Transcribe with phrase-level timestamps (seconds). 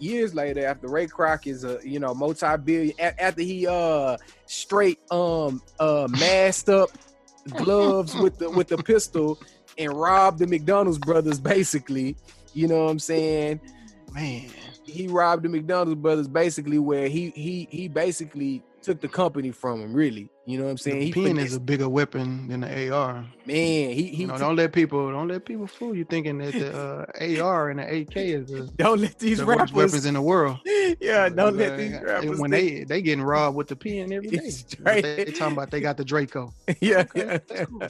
[0.00, 5.62] Years later, after Ray Kroc is a you know multi-billion, after he uh straight um
[5.78, 6.90] uh masked up
[7.56, 9.38] gloves with the with the pistol
[9.78, 12.16] and robbed the McDonald's brothers, basically.
[12.54, 13.60] You know what I'm saying?
[14.12, 14.50] Man,
[14.84, 19.80] He robbed the McDonald's brothers, basically, where he he he basically took the company from
[19.80, 19.94] him.
[19.94, 20.98] Really, you know what I'm saying?
[20.98, 23.24] the He pen is a bigger weapon than the AR.
[23.46, 23.90] man.
[23.90, 26.52] He he You know, took- don't let people don't let people fool you thinking that
[26.52, 29.72] the uh, AR and the AK is the, don't let these the rappers.
[29.72, 30.58] weapons in the world.
[31.00, 32.38] yeah, don't let Uh, these rappers.
[32.40, 34.38] when think- they they getting robbed with the pen every day.
[34.42, 35.02] It's But straight.
[35.02, 36.52] They, they talking about they got the Draco.
[36.80, 37.64] yeah, Okay, yeah.
[37.64, 37.82] cool.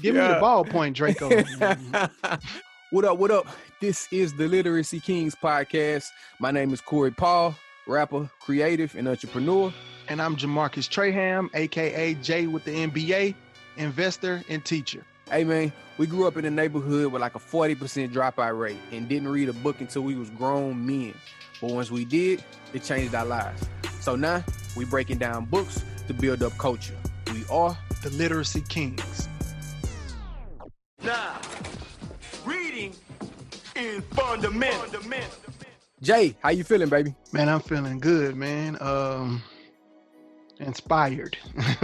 [0.00, 1.28] Give me the ballpoint Draco.
[2.90, 3.18] what up?
[3.18, 3.46] What up?
[3.80, 6.06] This is the Literacy Kings podcast.
[6.40, 7.54] My name is Corey Paul,
[7.86, 9.72] rapper, creative, and entrepreneur.
[10.08, 13.34] And I'm Jamarcus Traham, aka Jay with the MBA,
[13.76, 15.04] investor and teacher.
[15.30, 19.08] Hey man, we grew up in a neighborhood with like a 40% dropout rate and
[19.08, 21.14] didn't read a book until we was grown men.
[21.60, 22.42] But once we did,
[22.72, 23.68] it changed our lives.
[24.00, 24.44] So now
[24.76, 26.96] we breaking down books to build up culture.
[27.32, 29.28] We are The Literacy Kings.
[31.02, 31.40] Now,
[32.44, 32.94] reading
[33.76, 35.00] is fundamental.
[36.02, 36.36] Jay.
[36.42, 37.14] How you feeling, baby?
[37.32, 38.76] Man, I'm feeling good, man.
[38.80, 39.40] Um
[40.62, 41.36] inspired.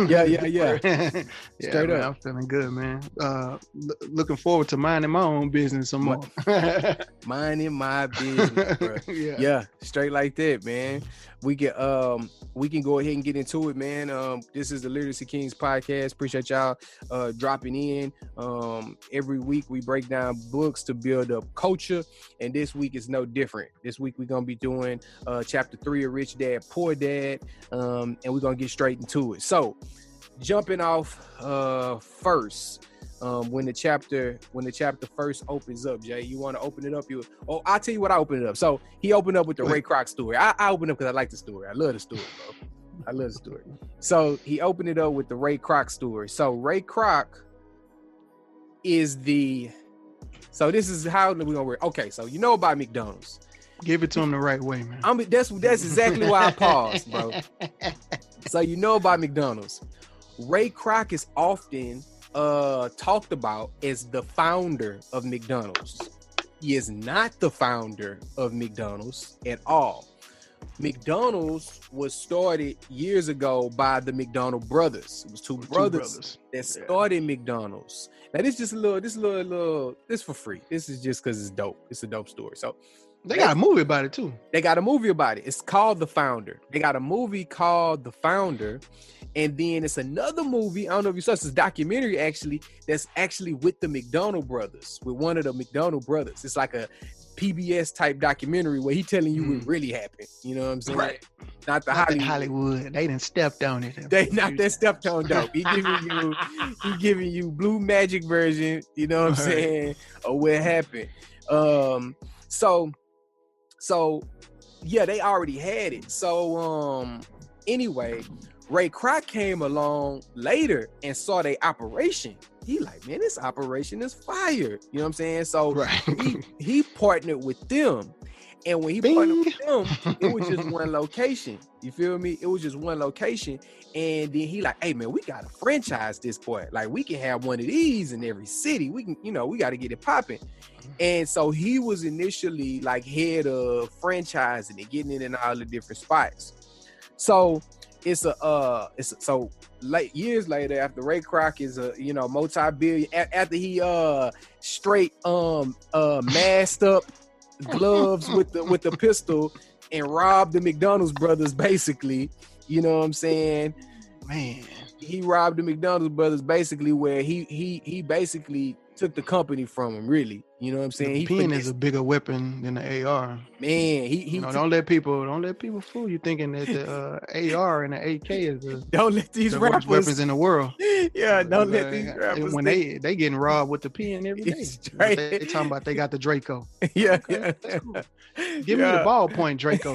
[0.06, 0.78] Yeah, yeah, yeah.
[0.84, 1.22] yeah,
[1.60, 2.06] Straight man, up.
[2.06, 3.00] I'm feeling good, man.
[3.20, 6.20] Uh l- looking forward to minding my own business some more.
[7.26, 8.96] Minding my business, bro.
[9.08, 9.36] yeah.
[9.38, 11.02] yeah straight like that man
[11.42, 14.11] we can um we can go ahead and get into it man.
[14.11, 16.12] Um this is the literacy kings podcast.
[16.12, 16.77] Appreciate y'all
[17.11, 18.12] uh dropping in.
[18.36, 22.03] Um every week we break down books to build up culture
[22.41, 23.70] and this week is no different.
[23.83, 27.41] This week we're gonna be doing uh chapter three of rich dad poor dad
[27.72, 29.42] um and we're gonna get straight into it.
[29.42, 29.77] So
[30.41, 32.86] jumping off uh first
[33.20, 36.86] um, when the chapter when the chapter first opens up, Jay, you want to open
[36.86, 37.05] it up?
[37.08, 38.56] You oh, I'll tell you what I opened it up.
[38.56, 40.36] So he opened up with the Ray Kroc story.
[40.36, 41.69] I, I opened up because I like the story.
[41.69, 42.69] I love the story, bro.
[43.06, 43.62] I love the story.
[44.00, 46.28] So he opened it up with the Ray Kroc story.
[46.28, 47.27] So Ray Kroc
[48.84, 49.71] is the
[50.50, 51.82] so this is how we're gonna work.
[51.82, 53.41] Okay, so you know about McDonald's.
[53.84, 54.98] Give it to him the right way, man.
[55.04, 57.32] I'm that's that's exactly why I paused, bro.
[58.48, 59.82] So you know about McDonald's.
[60.38, 62.03] Ray Kroc is often
[62.34, 66.11] uh talked about as the founder of McDonald's.
[66.61, 70.06] He is not the founder of McDonald's at all.
[70.81, 75.25] McDonald's was started years ago by the McDonald brothers.
[75.27, 76.84] It was two, Two brothers, that Yeah.
[76.84, 78.09] started McDonald's.
[78.33, 80.60] Now this is just a little, this little, little, this for free.
[80.71, 81.78] This is just because it's dope.
[81.91, 82.56] It's a dope story.
[82.56, 82.77] So
[83.24, 84.32] They got a movie about it too.
[84.52, 85.44] they got a movie about it.
[85.46, 86.60] It's called The Founder.
[86.70, 88.80] They got a movie called The Founder.
[89.36, 90.88] And then it's another movie.
[90.88, 93.88] I don't know if you saw this, it's a documentary actually that's actually with the
[93.88, 96.44] McDonald brothers, with one of the McDonald brothers.
[96.44, 96.88] It's like a
[97.36, 99.66] PBS type documentary where he telling you what Mm.
[99.68, 100.28] really happened.
[100.42, 100.98] You know what I'm saying?
[100.98, 101.24] Right.
[101.68, 102.26] Not the Not Hollywood.
[102.26, 102.92] Hollywood.
[102.94, 104.08] They didn't stepped on it.
[104.10, 105.50] They not that step on dope.
[105.54, 106.34] He giving you
[106.82, 109.54] he giving you blue magic version, you know what I'm Right.
[109.54, 111.08] saying, of what happened.
[111.50, 112.16] Um
[112.48, 112.90] so
[113.78, 114.22] so
[114.83, 116.11] yeah, they already had it.
[116.11, 117.21] So um
[117.66, 118.22] anyway,
[118.69, 122.37] Ray Kroc came along later and saw their operation.
[122.66, 124.56] He like, man, this operation is fire.
[124.59, 125.44] You know what I'm saying?
[125.47, 125.89] So Right.
[126.21, 128.12] he he partnered with them.
[128.68, 129.86] And when he partnered with them,
[130.20, 131.58] it was just one location.
[131.80, 132.36] You feel me?
[132.40, 133.58] It was just one location.
[133.94, 136.66] And then he like, hey man, we gotta franchise this boy.
[136.70, 138.90] Like we can have one of these in every city.
[138.90, 140.40] We can, you know, we gotta get it popping.
[141.00, 145.64] And so he was initially like head of franchising and getting it in all the
[145.64, 146.52] different spots.
[147.16, 147.62] So
[148.04, 149.50] it's a uh it's a, so
[149.80, 154.30] late years later after Ray Kroc is a you know multi-billion a- after he uh
[154.60, 157.04] straight um uh masked up
[157.64, 159.52] gloves with the with the pistol
[159.92, 162.30] and robbed the McDonald's brothers basically
[162.66, 163.74] you know what I'm saying
[164.28, 164.62] Man.
[164.98, 169.94] he robbed the McDonald's brothers basically where he he he basically took the company from
[169.94, 172.75] him really you know what I'm saying The he pen is a bigger weapon than
[172.75, 173.38] the AR.
[173.60, 176.50] man he he You know, took- don't let people don't let people fool you thinking
[176.53, 179.86] that the uh, AR and the AK is the, don't let these the worst rappers
[179.86, 180.72] weapons in the world.
[181.15, 183.91] yeah don't let Uh, these and rappers when think- they they getting robbed with the
[183.91, 184.65] pen every day.
[184.95, 186.66] They, they talking about they got the Draco.
[186.95, 187.78] yeah, Okay, yeah.
[187.78, 188.03] cool.
[188.66, 189.92] Give me the ballpoint Draco.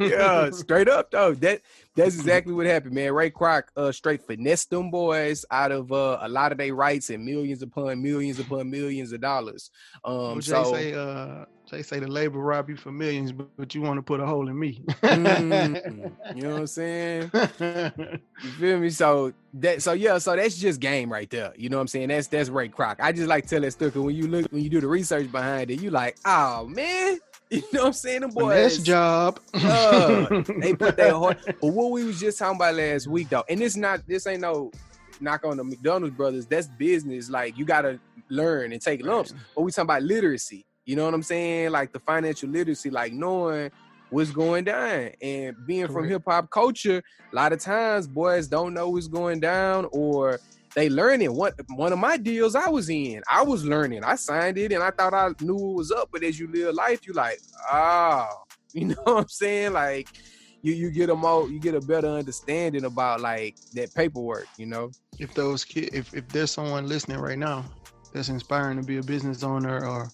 [0.00, 1.34] yeah, straight up though.
[1.34, 1.60] That
[1.94, 3.12] that's exactly what happened, man.
[3.12, 7.10] Ray Kroc uh straight finessed them boys out of uh, a lot of their rights
[7.10, 9.70] and millions upon millions upon millions of dollars.
[10.04, 13.74] Um Jay so say uh Jay say the labor rob you for millions, but, but
[13.74, 14.82] you want to put a hole in me.
[15.02, 17.30] mm, you know what I'm saying?
[17.32, 18.90] You feel me?
[18.90, 21.52] So that so yeah, so that's just game right there.
[21.56, 22.08] You know what I'm saying?
[22.08, 22.96] That's that's Ray Kroc.
[23.00, 25.30] I just like to tell that story when you look when you do the research
[25.30, 27.18] behind it, you like, oh man,
[27.56, 28.20] You know what I'm saying?
[28.22, 28.82] Them boys.
[28.82, 29.38] job.
[29.52, 31.38] uh, they put their heart.
[31.44, 34.40] But what we was just talking about last week though, and this not this ain't
[34.40, 34.70] no
[35.20, 36.46] knock on the McDonald's brothers.
[36.46, 37.28] That's business.
[37.28, 38.00] Like you gotta
[38.30, 39.34] learn and take lumps.
[39.54, 40.64] But we talking about literacy.
[40.86, 41.72] You know what I'm saying?
[41.72, 43.70] Like the financial literacy, like knowing
[44.08, 47.02] what's going down and being from hip hop culture.
[47.32, 50.40] A lot of times, boys don't know what's going down or
[50.74, 51.34] they learning.
[51.34, 54.04] One one of my deals I was in, I was learning.
[54.04, 56.08] I signed it and I thought I knew what was up.
[56.12, 57.40] But as you live life, you like,
[57.70, 58.28] ah,
[58.72, 59.72] you know what I'm saying?
[59.72, 60.08] Like
[60.62, 64.46] you you get a more you get a better understanding about like that paperwork.
[64.56, 64.90] You know?
[65.18, 67.64] if those kids, if, if there's someone listening right now
[68.12, 70.08] that's inspiring to be a business owner or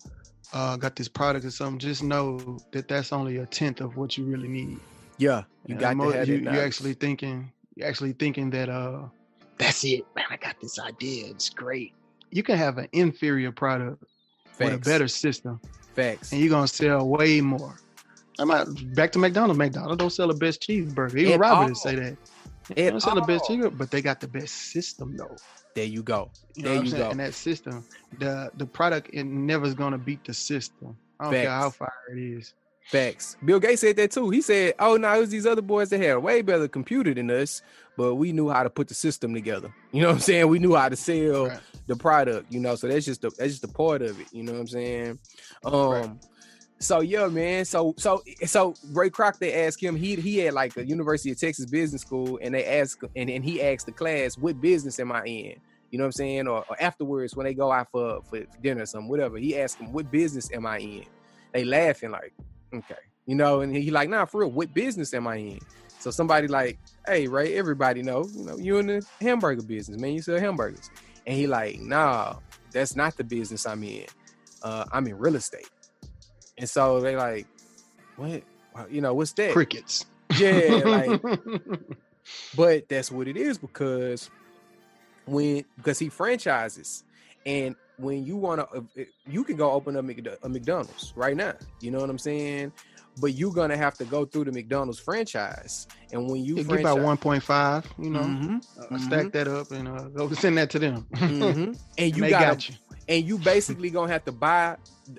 [0.53, 4.19] uh, got this product or something, just know that that's only a tenth of what
[4.19, 4.79] you really need.
[5.17, 6.61] Yeah, you And got mo- to have you, that you knowledge.
[6.67, 9.05] actually thinking, you're actually thinking that uh,
[9.59, 10.25] that's it, man.
[10.31, 11.27] I got this idea.
[11.31, 11.93] It's great.
[12.31, 14.03] You can have an inferior product
[14.59, 15.61] with a better system,
[15.95, 16.33] facts.
[16.33, 17.75] and you're gonna sell way more.
[18.39, 19.59] I'm not back to McDonald's.
[19.59, 21.17] McDonald's don't sell the best cheeseburger.
[21.19, 21.75] Even At Robert all.
[21.75, 22.17] say that.
[22.75, 25.37] They don't sell the best cheeseburger, but they got the best system though.
[25.75, 26.31] There you go.
[26.55, 27.03] You There know what you saying?
[27.05, 27.11] go.
[27.11, 27.85] And that system,
[28.19, 30.97] the the product, it never is gonna beat the system.
[31.21, 31.77] I don't care how Facts.
[31.79, 32.55] far it is.
[32.89, 33.37] Facts.
[33.45, 34.31] Bill Gates said that too.
[34.31, 37.13] He said, "Oh no, it was these other boys that had a way better computer
[37.13, 37.61] than us,
[37.99, 39.73] but we knew how to put the system together.
[39.93, 40.49] You know what I'm saying?
[40.49, 41.61] We knew how to sell Right.
[41.87, 42.51] the product.
[42.51, 44.27] You know, so that's just the that's just a part of it.
[44.33, 45.19] You know what I'm saying?
[45.67, 46.11] Um, Right.
[46.79, 47.67] so yeah, man.
[47.67, 49.95] So so so Ray Kroc, they asked him.
[49.95, 53.45] He he had like a University of Texas Business School, and they asked and, and
[53.45, 55.57] he asked the class, "What business am I in?"
[55.91, 56.49] You know what I'm saying?
[56.49, 59.37] Or, or afterwards when they go out for, for dinner or something, whatever.
[59.37, 61.05] He asked them, "What business am I in?"
[61.53, 62.35] They laughing like,
[62.75, 62.95] "Okay."
[63.27, 65.59] You know, and he like, nah, for real, what business am I in?
[65.99, 70.15] So somebody like, hey, Ray, everybody know, you know, you in the hamburger business, man.
[70.15, 70.91] You sell hamburgers.
[71.27, 72.37] And he like, nah,
[72.73, 74.07] that's not the business I'm in.
[74.63, 75.69] Uh, I'm in real estate.
[76.57, 77.47] And so they like,
[78.17, 78.43] what?
[78.89, 79.53] You know, what's that?
[79.53, 80.07] Crickets.
[80.39, 81.23] Yeah, like,
[82.57, 84.31] but that's what it is because
[85.27, 87.05] when because he franchises
[87.45, 90.05] and when you want to you can go open up
[90.43, 92.73] a mcdonald's right now you know what i'm saying
[93.21, 96.87] but you're gonna have to go through the mcdonald's franchise and when you You give
[96.87, 100.71] out franchise- 1.5, you know, Mhm, uh, stack that up and uh, go send that
[100.71, 101.07] to them.
[101.13, 101.67] mhm.
[101.67, 102.75] and And you they gotta got you.
[103.09, 104.77] and you basically gonna have to buy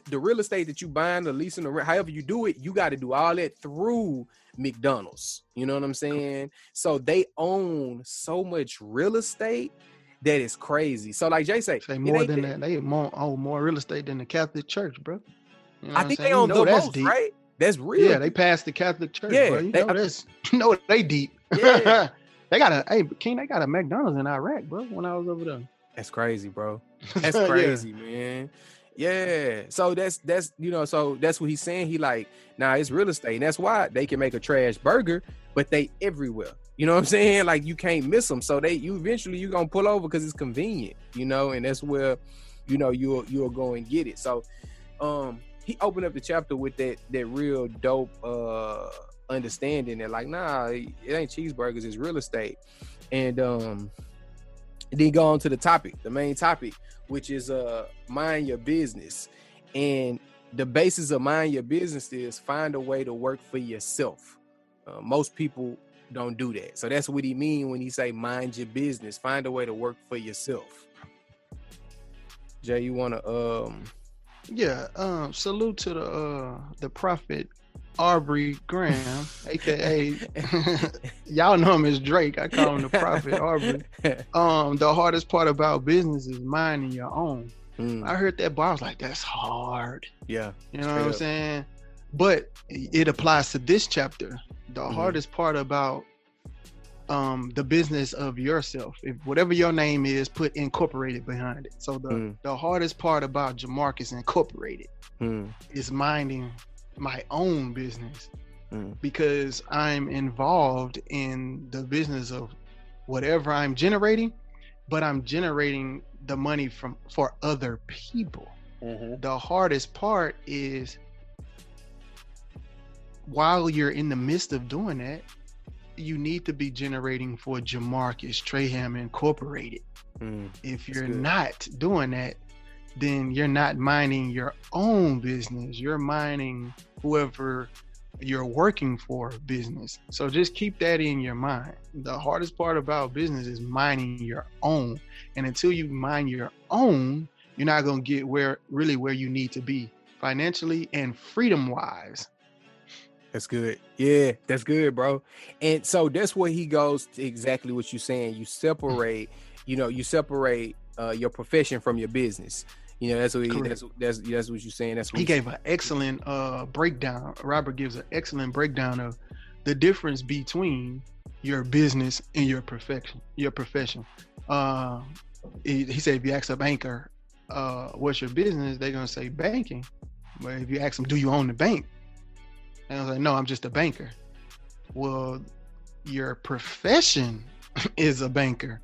[0.10, 2.74] the real estate that you buying, the leasing, the rent, however you do it, you
[2.74, 4.26] got to do all that through
[4.58, 5.44] McDonald's.
[5.56, 6.52] You know what I'm saying?
[6.74, 9.72] So they own so much real estate
[10.22, 11.12] that is crazy.
[11.12, 12.62] So like Jay say, Say more than that- that.
[12.62, 15.20] They more own more real estate than the Catholic Church, bro.
[15.82, 16.30] You know I think they?
[16.30, 17.06] You own know the most, deep.
[17.08, 17.34] right?
[17.58, 18.10] That's real.
[18.10, 19.60] Yeah, they passed the Catholic Church, Yeah, bro.
[19.60, 21.32] You they- know that's you know they deep.
[21.58, 22.10] Yeah.
[22.50, 24.84] they got a hey King, they got a McDonald's in Iraq, bro.
[24.86, 25.68] When I was over there.
[25.96, 26.82] That's crazy, bro.
[27.16, 27.48] That's Yeah.
[27.48, 28.50] crazy, man.
[28.96, 29.64] Yeah.
[29.70, 31.88] So that's that's you know, so that's what he's saying.
[31.88, 32.28] He like,
[32.58, 33.36] nah, it's real estate.
[33.36, 35.24] And that's why they can make a trash burger,
[35.54, 36.52] but they everywhere.
[36.80, 37.46] You know what I'm saying?
[37.46, 38.42] Like you can't miss them.
[38.42, 41.84] So they you eventually you're gonna pull over because it's convenient, you know, and that's
[41.84, 42.18] where
[42.68, 44.18] you know you'll you'll go and get it.
[44.18, 44.44] So
[45.02, 48.88] um he opened up the chapter with that that real dope uh
[49.30, 52.58] understanding that like nah it ain't cheeseburgers it's real estate
[53.12, 53.92] and um
[54.92, 56.74] then go on to the topic the main topic
[57.10, 59.28] which is uh mind your business
[59.76, 60.18] and
[60.54, 64.38] the basis of mind your business is find a way to work for yourself
[64.88, 65.78] uh, most people
[66.14, 69.46] don't do that so that's what he mean when he say mind your business find
[69.46, 70.86] a way to work for yourself
[72.64, 73.84] jay you want to um
[74.50, 77.48] Yeah, um, salute to the uh the prophet
[78.00, 80.18] Aubrey Graham, aka
[81.26, 82.40] y'all know him as Drake.
[82.40, 83.82] I call him the prophet Aubrey.
[84.34, 87.52] Um, the hardest part about business is minding your own.
[87.80, 90.06] Mm, I heard that bar, I was like, that's hard.
[90.28, 91.66] yeah You know what I'm saying?
[92.14, 94.40] But it applies to this chapter.
[94.70, 94.94] The Mhm.
[94.94, 96.04] hardest part about
[97.10, 101.74] um the business of yourself, if whatever your name is, put incorporated behind it.
[101.80, 102.38] So the Mm.
[102.44, 104.88] the hardest part about Jamarcus Incorporated
[105.22, 106.52] mm, is minding
[106.98, 108.30] my own business
[108.72, 112.52] mm, because I'm involved in the business of
[113.08, 114.34] whatever I'm generating,
[114.90, 118.48] but I'm generating the money from for other people.
[119.22, 120.98] The hardest part is
[123.32, 125.22] while you're in the midst of doing that,
[125.96, 129.82] you need to be generating for Jamarcus Traham Incorporated.
[130.20, 130.50] mm.
[130.64, 132.36] If you're not doing that,
[132.96, 135.80] then you're not minding your own business.
[135.80, 137.70] You're minding whoever
[138.20, 140.00] you're working for business.
[140.12, 141.76] So just keep that in your mind.
[141.94, 145.00] The hardest part about business is minding your own.
[145.36, 149.30] And until you mind your own, you're not going to get where really where you
[149.30, 152.28] need to be financially and freedom wise.
[153.32, 153.80] That's good.
[153.98, 155.22] Yeah, that's good, bro.
[155.62, 158.36] And so that's where he goes to exactly what you're saying.
[158.36, 159.30] You separate,
[159.66, 162.66] you know, you separate uh, your profession from your business.
[163.00, 164.96] You know, that's what he, that's that's that's what you're saying.
[164.96, 167.34] That's what he gave an excellent uh breakdown.
[167.44, 169.18] Robert gives an excellent breakdown of
[169.64, 171.02] the difference between
[171.42, 173.22] your business and your profession.
[173.38, 174.06] Your profession.
[174.50, 175.02] Uh,
[175.64, 177.10] he, he said if you ask a banker,
[177.50, 178.78] uh, what's your business?
[178.78, 179.86] They're gonna say banking.
[180.42, 181.86] But if you ask them, do you own the bank?
[182.90, 184.10] And I was like, no, I'm just a banker.
[184.94, 185.42] Well,
[186.06, 187.44] your profession
[187.98, 188.82] is a banker.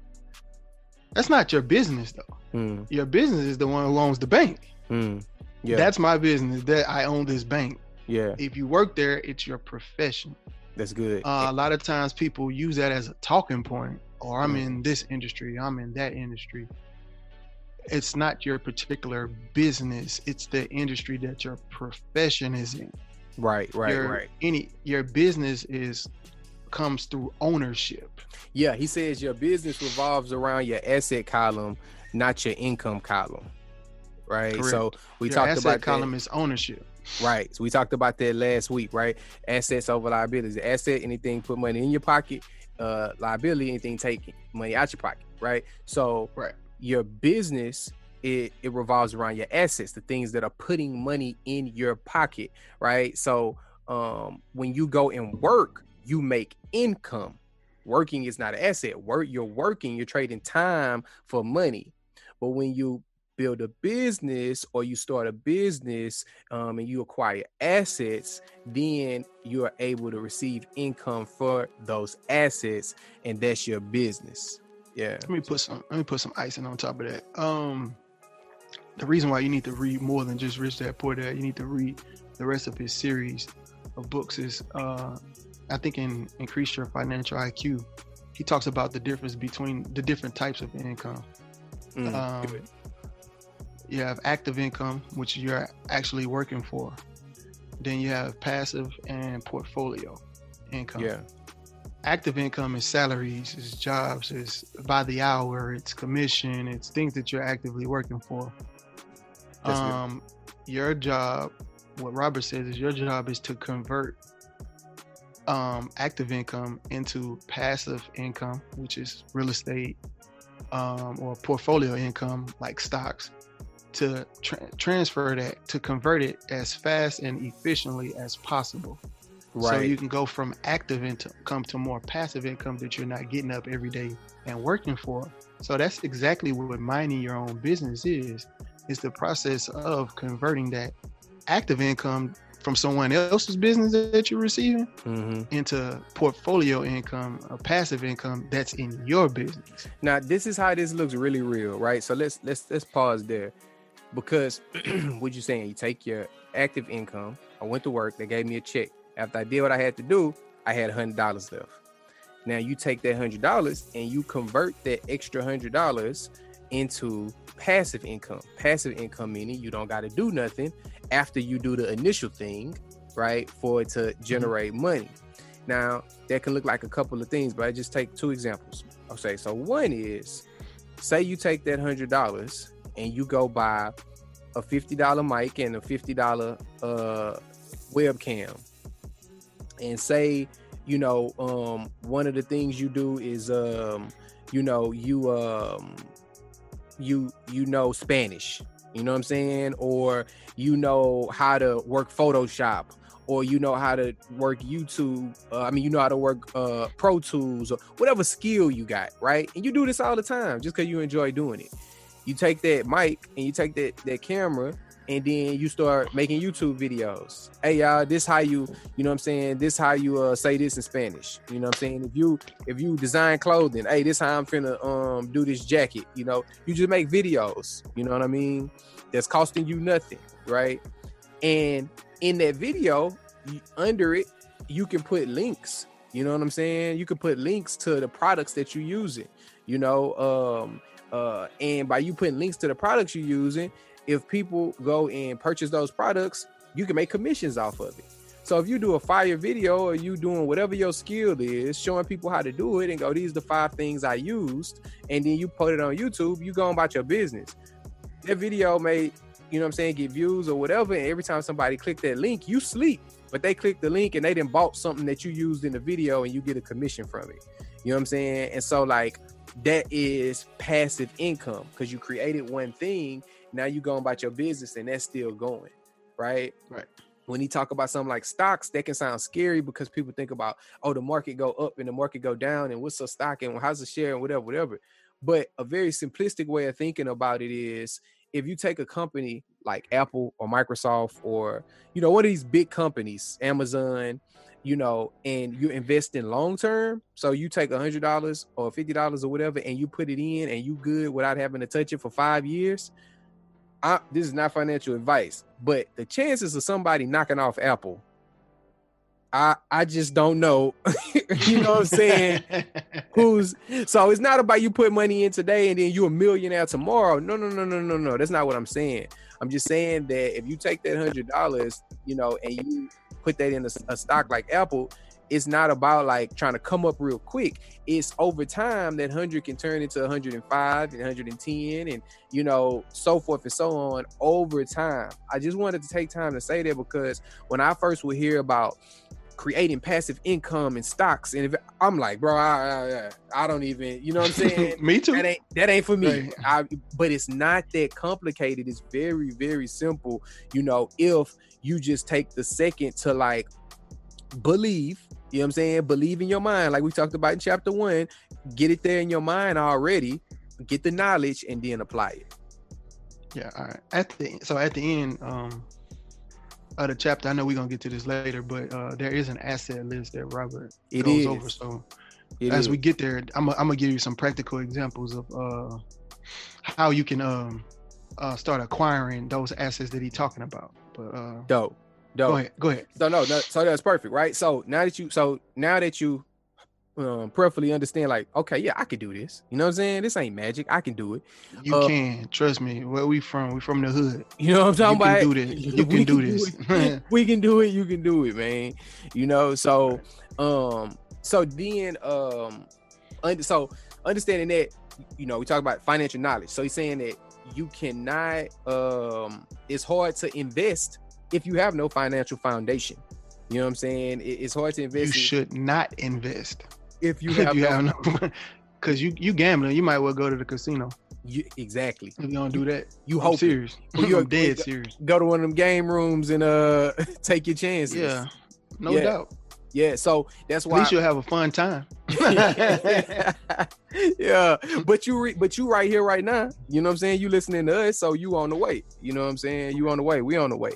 [1.14, 2.38] That's not your business though.
[2.54, 2.88] Mm.
[2.90, 4.74] Your business is the one who owns the bank.
[4.90, 5.26] Mm.
[5.64, 5.78] Yeah.
[5.78, 6.64] That's my business.
[6.64, 7.80] That I own this bank.
[8.08, 8.36] Yeah.
[8.38, 10.36] If you work there, it's your profession.
[10.76, 11.24] That's good.
[11.26, 14.66] Uh, a lot of times people use that as a talking point, or I'm mm.
[14.66, 16.68] in this industry, I'm in that industry.
[17.86, 22.92] It's not your particular business, it's the industry that your profession is in.
[23.38, 24.30] Right, right, your, right.
[24.42, 26.08] Any your business is
[26.72, 28.22] comes through ownership.
[28.54, 31.78] Yeah, he says your business revolves around your asset column,
[32.14, 33.46] not your income column.
[34.28, 34.54] Right.
[34.54, 34.70] Correct.
[34.70, 36.18] So we your talked about column that.
[36.18, 36.86] is ownership.
[37.22, 37.54] Right.
[37.56, 39.18] So we talked about that last week, right?
[39.48, 40.58] Assets over liabilities.
[40.58, 42.44] Asset, anything put money in your pocket.
[42.80, 45.26] Uh, liability, anything taking money out your pocket.
[45.40, 45.64] Right.
[45.86, 46.54] So right.
[46.80, 47.92] your business
[48.26, 52.50] it, it revolves around your assets, the things that are putting money in your pocket,
[52.80, 53.16] right?
[53.16, 53.56] So
[53.88, 57.38] um, when you go and work, you make income.
[57.86, 59.00] Working is not an asset.
[59.00, 61.94] Work, you're working, you're trading time for money.
[62.42, 63.04] But when you
[63.38, 69.66] build a business or you start a business um, and you acquire assets, then you
[69.66, 74.60] are able to receive income for those assets, and that's your business.
[74.96, 75.18] Yeah.
[75.22, 75.84] Let me put some.
[75.92, 77.24] Let me put some icing on top of that.
[77.40, 77.96] Um,
[78.98, 81.42] the reason why you need to read more than just Rich Dad Poor Dad, you
[81.42, 82.02] need to read
[82.38, 83.48] the rest of his series
[83.98, 84.40] of books.
[84.40, 85.18] Is uh,
[85.70, 87.84] I think in Increase Your Financial IQ,
[88.34, 91.24] he talks about the difference between the different types of income.
[91.96, 92.62] Mm, um,
[93.90, 96.94] you have active income, which you're actually working for.
[97.82, 100.18] Then you have passive and portfolio
[100.72, 101.04] income.
[101.04, 101.20] Yeah.
[102.04, 107.32] Active income is salaries, is jobs, is by the hour, it's commission, it's things that
[107.32, 108.54] you're actively working for
[109.66, 110.22] um,
[110.66, 111.52] your job,
[112.00, 114.18] what Robert says is your job is to convert
[115.48, 119.98] um, active income into passive income, which is real estate
[120.72, 123.32] um, or portfolio income like stocks,
[123.94, 129.00] to tra- transfer that to convert it as fast and efficiently as possible.
[129.54, 129.76] Right.
[129.76, 133.52] So you can go from active income to more passive income that you're not getting
[133.52, 134.12] up every day
[134.46, 135.32] and working for.
[135.62, 138.48] So that's exactly what mining your own business is.
[138.88, 140.94] It's the process of converting that
[141.48, 142.34] active income
[142.66, 145.44] from someone else's business that you're receiving mm-hmm.
[145.56, 149.88] into portfolio income, a passive income that's in your business.
[150.02, 152.04] Now, this is how this looks really real, right?
[152.04, 153.54] So let's let's let's pause there,
[154.16, 154.62] because
[155.20, 155.68] what you're saying?
[155.68, 157.38] You take your active income.
[157.62, 158.18] I went to work.
[158.18, 158.90] They gave me a check.
[159.16, 160.34] After I did what I had to do,
[160.66, 161.70] I had hundred dollars left.
[162.48, 166.32] Now you take that hundred dollars and you convert that extra hundred dollars
[166.72, 168.42] into passive income.
[168.58, 170.72] Passive income meaning you don't got to do nothing
[171.12, 172.78] after you do the initial thing,
[173.16, 173.50] right?
[173.50, 174.24] For it to mm-hmm.
[174.24, 174.82] generate mm-hmm.
[174.82, 175.10] money.
[175.68, 178.84] Now, that can look like a couple of things, but I just take two examples.
[179.10, 180.44] Okay, so one is
[181.02, 183.92] say you take that hundred dollars and you go buy
[184.56, 187.38] a fifty dollar mic and a fifty dollar uh,
[187.94, 188.60] webcam,
[189.82, 190.48] and say
[190.86, 194.08] you know um, one of the things you do is um,
[194.52, 195.96] you know you um,
[197.00, 198.62] you you know Spanish,
[198.94, 200.26] you know what I'm saying, or
[200.56, 202.86] you know how to work Photoshop,
[203.28, 205.36] or you know how to work YouTube.
[205.52, 208.86] Uh, I mean, you know how to work uh, Pro Tools or whatever skill you
[208.86, 209.50] got, right?
[209.56, 211.74] And you do this all the time just because you enjoy doing it.
[212.26, 214.74] You take that mic and you take that that camera
[215.08, 217.50] and then you start making YouTube videos.
[217.64, 219.58] Hey y'all, this how you, you know what I'm saying?
[219.58, 221.40] This how you uh say this in Spanish.
[221.50, 222.06] You know what I'm saying?
[222.06, 226.06] If you if you design clothing, hey, this how I'm finna um do this jacket,
[226.16, 226.44] you know.
[226.66, 228.72] You just make videos, you know what I mean?
[229.12, 230.82] That's costing you nothing, right?
[231.44, 231.90] And
[232.22, 233.16] in that video,
[233.78, 234.28] under it,
[234.68, 235.88] you can put links.
[236.14, 236.98] You know what I'm saying?
[236.98, 239.28] You can put links to the products that you're using,
[239.66, 240.16] you know.
[240.16, 240.82] Um
[241.12, 243.72] uh and by you putting links to the products you're using,
[244.08, 248.06] if people go and purchase those products, you can make commissions off of it.
[248.44, 252.06] So if you do a fire video or you doing whatever your skill is, showing
[252.06, 255.26] people how to do it and go, these are the five things I used, and
[255.26, 257.56] then you put it on YouTube, you go about your business.
[258.22, 259.14] That video made
[259.52, 260.94] you know what I'm saying, get views or whatever.
[260.94, 263.02] And every time somebody click that link, you sleep.
[263.32, 265.80] But they click the link and they didn't bought something that you used in the
[265.80, 267.46] video and you get a commission from it.
[267.84, 268.52] You know what I'm saying?
[268.52, 269.20] And so like
[269.64, 273.24] that is passive income because you created one thing.
[273.56, 275.72] Now you going about your business and that's still going.
[276.18, 276.54] Right.
[276.70, 276.86] Right.
[277.26, 280.58] When he talk about something like stocks, that can sound scary because people think about,
[280.84, 283.60] oh, the market go up and the market go down, and what's a stock and
[283.60, 284.80] how's the share and whatever, whatever.
[285.24, 288.00] But a very simplistic way of thinking about it is
[288.32, 292.44] if you take a company like Apple or Microsoft or you know one of these
[292.44, 294.20] big companies, Amazon,
[294.62, 297.02] you know, and you invest in long term.
[297.16, 300.20] So you take a hundred dollars or fifty dollars or whatever, and you put it
[300.20, 302.92] in, and you good without having to touch it for five years.
[303.86, 308.02] I, this is not financial advice, but the chances of somebody knocking off Apple,
[309.32, 310.74] I I just don't know.
[311.46, 312.44] you know what I'm saying?
[313.14, 313.54] Who's
[313.86, 317.20] so it's not about you put money in today and then you're a millionaire tomorrow.
[317.20, 318.18] No, no, no, no, no, no.
[318.18, 319.06] That's not what I'm saying.
[319.40, 322.90] I'm just saying that if you take that hundred dollars, you know, and you
[323.22, 324.90] put that in a, a stock like Apple,
[325.30, 327.60] it's not about like trying to come up real quick.
[327.88, 332.02] It's over time that 100 can turn into 105 and 110 and
[332.32, 335.10] you know so forth and so on over time.
[335.32, 338.40] I just wanted to take time to say that because when I first would hear
[338.40, 338.78] about
[339.36, 344.02] creating passive income in stocks and if I'm like, bro, I, I, I don't even,
[344.02, 344.76] you know what I'm saying?
[344.82, 345.12] Me too.
[345.12, 346.32] That ain't that ain't for me.
[346.46, 346.66] I,
[346.98, 348.68] but it's not that complicated.
[348.68, 350.24] It's very very simple.
[350.54, 353.50] You know, if you just take the second to like
[354.42, 355.02] believe
[355.36, 355.86] you know what I'm saying?
[355.86, 358.08] Believe in your mind, like we talked about in chapter one.
[358.56, 360.22] Get it there in your mind already.
[360.66, 362.34] Get the knowledge and then apply it.
[363.36, 363.50] Yeah.
[363.58, 363.80] All right.
[363.92, 365.66] At the so at the end um
[366.78, 369.28] of the chapter, I know we're gonna get to this later, but uh there is
[369.28, 371.26] an asset list that Robert It goes is.
[371.26, 371.50] over.
[371.50, 371.84] So
[372.40, 372.70] It as is.
[372.70, 375.78] we get there, I'm gonna I'm gonna give you some practical examples of uh
[376.64, 377.66] how you can um
[378.18, 380.74] uh start acquiring those assets that he's talking about.
[380.96, 381.76] But uh dope.
[382.16, 382.32] Dope.
[382.32, 382.88] go ahead, go ahead.
[382.98, 384.36] So no, no, so that's perfect, right?
[384.36, 386.24] So now that you, so now that you,
[386.98, 389.44] um, perfectly understand, like, okay, yeah, I could do this.
[389.50, 390.04] You know what I'm saying?
[390.04, 390.66] This ain't magic.
[390.70, 391.24] I can do it.
[391.62, 392.86] You Uh, can trust me.
[392.86, 393.54] Where we from?
[393.54, 394.24] We from the hood.
[394.40, 395.34] You know what I'm talking You can about?
[395.36, 395.66] do this.
[395.76, 396.56] You can do this.
[396.70, 397.04] it.
[397.12, 397.68] we can do it.
[397.68, 398.74] You can do it, man.
[399.14, 399.56] You know.
[399.56, 400.00] So,
[400.40, 402.66] um, so then, um,
[403.42, 403.70] so
[404.06, 404.70] understanding that,
[405.18, 406.48] you know, we talk about financial knowledge.
[406.50, 407.16] So he's saying that
[407.56, 411.00] you cannot, um, it's hard to invest
[411.36, 412.98] if you have no financial foundation.
[413.50, 414.22] You know what I'm saying?
[414.22, 416.64] It- it's hard to You invest in- should not invest
[417.02, 417.84] if you if have, you no, have
[418.22, 418.30] no
[418.80, 419.76] because you you gambling.
[419.76, 420.90] You might well go to the casino
[421.28, 422.10] you, exactly.
[422.18, 422.86] if you don't do that.
[423.08, 423.78] You hope serious.
[423.96, 424.96] You- I'm dead serious.
[425.06, 426.94] go to one of them game rooms and uh
[427.24, 427.98] take your chances.
[427.98, 428.26] Yeah,
[428.80, 429.04] no Yeah.
[429.04, 429.34] doubt.
[429.74, 429.96] yeah.
[429.96, 430.78] So that's why.
[430.78, 431.86] At least you'll have a fun time.
[434.20, 436.50] yeah, but you re- but you right here right now.
[436.70, 437.22] You know what I'm saying?
[437.22, 438.84] You listening to us, so you on the way.
[439.02, 439.78] You know what I'm saying?
[439.78, 440.22] You on the way.
[440.22, 440.72] We on the way.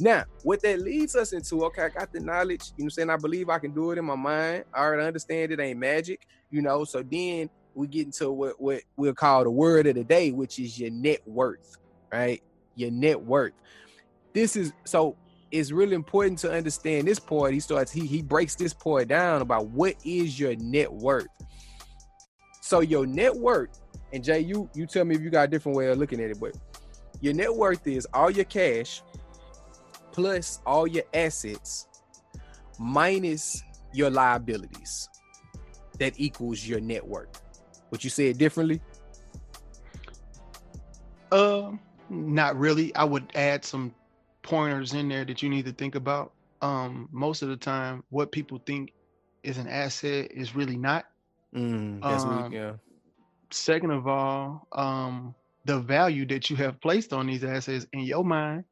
[0.00, 3.10] Now, what that leads us into, okay, I got the knowledge, you know I'm saying?
[3.10, 4.64] I believe I can do it in my mind.
[4.72, 6.84] I already understand it ain't magic, you know.
[6.84, 10.58] So then we get into what what we'll call the word of the day, which
[10.58, 11.76] is your net worth,
[12.12, 12.42] right?
[12.76, 13.52] Your net worth.
[14.32, 15.16] This is so
[15.50, 17.52] it's really important to understand this part.
[17.52, 21.28] He starts, he he breaks this part down about what is your net worth.
[22.60, 23.80] So your net worth,
[24.12, 26.30] and Jay, you you tell me if you got a different way of looking at
[26.30, 26.56] it, but
[27.20, 29.02] your net worth is all your cash
[30.14, 31.88] plus all your assets
[32.78, 35.08] minus your liabilities.
[35.98, 37.42] That equals your net worth.
[37.88, 38.80] What you said differently?
[41.32, 42.94] Um, not really.
[42.94, 43.94] I would add some
[44.42, 46.32] pointers in there that you need to think about.
[46.62, 48.92] Um, most of the time, what people think
[49.42, 51.06] is an asset is really not.
[51.54, 52.72] Mm, that's Um, weak, yeah.
[53.50, 58.24] Second of all, um, the value that you have placed on these assets in your
[58.24, 58.64] mind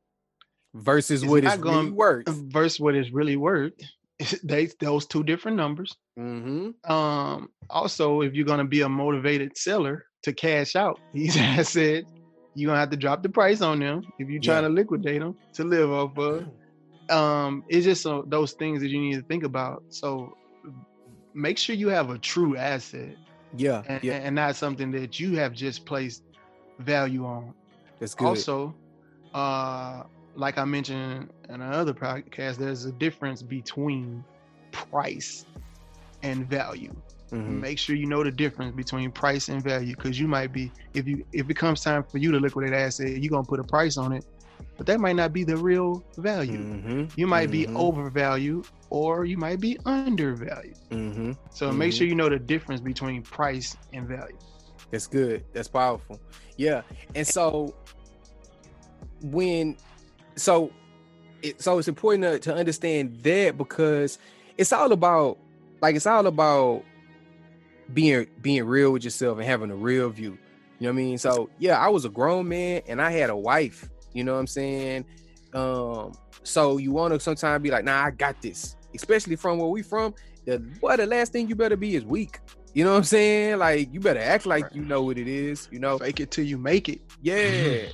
[0.75, 2.29] Versus it's what it's really worth.
[2.29, 3.73] versus what it's really worth.
[4.45, 5.97] They those two different numbers.
[6.19, 6.91] Mm-hmm.
[6.91, 12.07] Um, also, if you're gonna be a motivated seller to cash out these assets,
[12.55, 14.69] you're gonna have to drop the price on them if you're trying Yeah.
[14.69, 16.47] to liquidate them to live off of.
[17.11, 19.83] Um, it's just so, those things that you need to think about.
[19.89, 20.37] So
[21.35, 23.17] make sure you have a true asset
[23.57, 26.23] Yeah, and, yeah, and not something that you have just placed
[26.79, 27.55] value on.
[27.99, 28.27] that's good.
[28.29, 28.75] Also,
[29.35, 34.25] uh, like I mentioned in another podcast, there's a difference between
[34.73, 35.47] price
[36.23, 36.95] and value.
[37.33, 37.61] Mhm.
[37.61, 41.07] Make sure you know the difference between price and value, because you might be if
[41.07, 43.90] you if it comes time for you to liquidate asset, you're gonna put a price
[43.90, 44.18] on it,
[44.77, 46.66] but that might not be the real value.
[46.75, 50.68] Mhm, You might be mhm, overvalued or you might be undervalued.
[50.90, 51.37] mhm.
[51.51, 54.38] So make sure you know the difference between price and value.
[54.90, 55.45] That's good.
[55.53, 56.21] That's powerful.
[56.57, 56.83] Yeah.
[57.14, 57.75] And so
[59.21, 59.77] when
[60.37, 60.73] so
[61.42, 64.18] it, so it's important to, to understand that because
[64.57, 65.38] it's all about
[65.81, 66.85] like it's all about
[67.92, 70.38] being being real with yourself and having a real view.
[70.79, 71.18] You know what I mean?
[71.18, 73.88] So yeah, I was a grown man and I had a wife.
[74.12, 75.05] You know what I'm saying?
[75.55, 78.77] Um, so you want to sometimes be like, nah, I got this.
[78.95, 80.14] Especially from where we from.
[80.45, 82.40] The what the last thing you better be is weak.
[82.75, 83.59] You know what I'm saying?
[83.59, 85.69] Like you better act like you know what it is.
[85.71, 87.01] You know, fake it till you make it.
[87.21, 87.37] Yeah,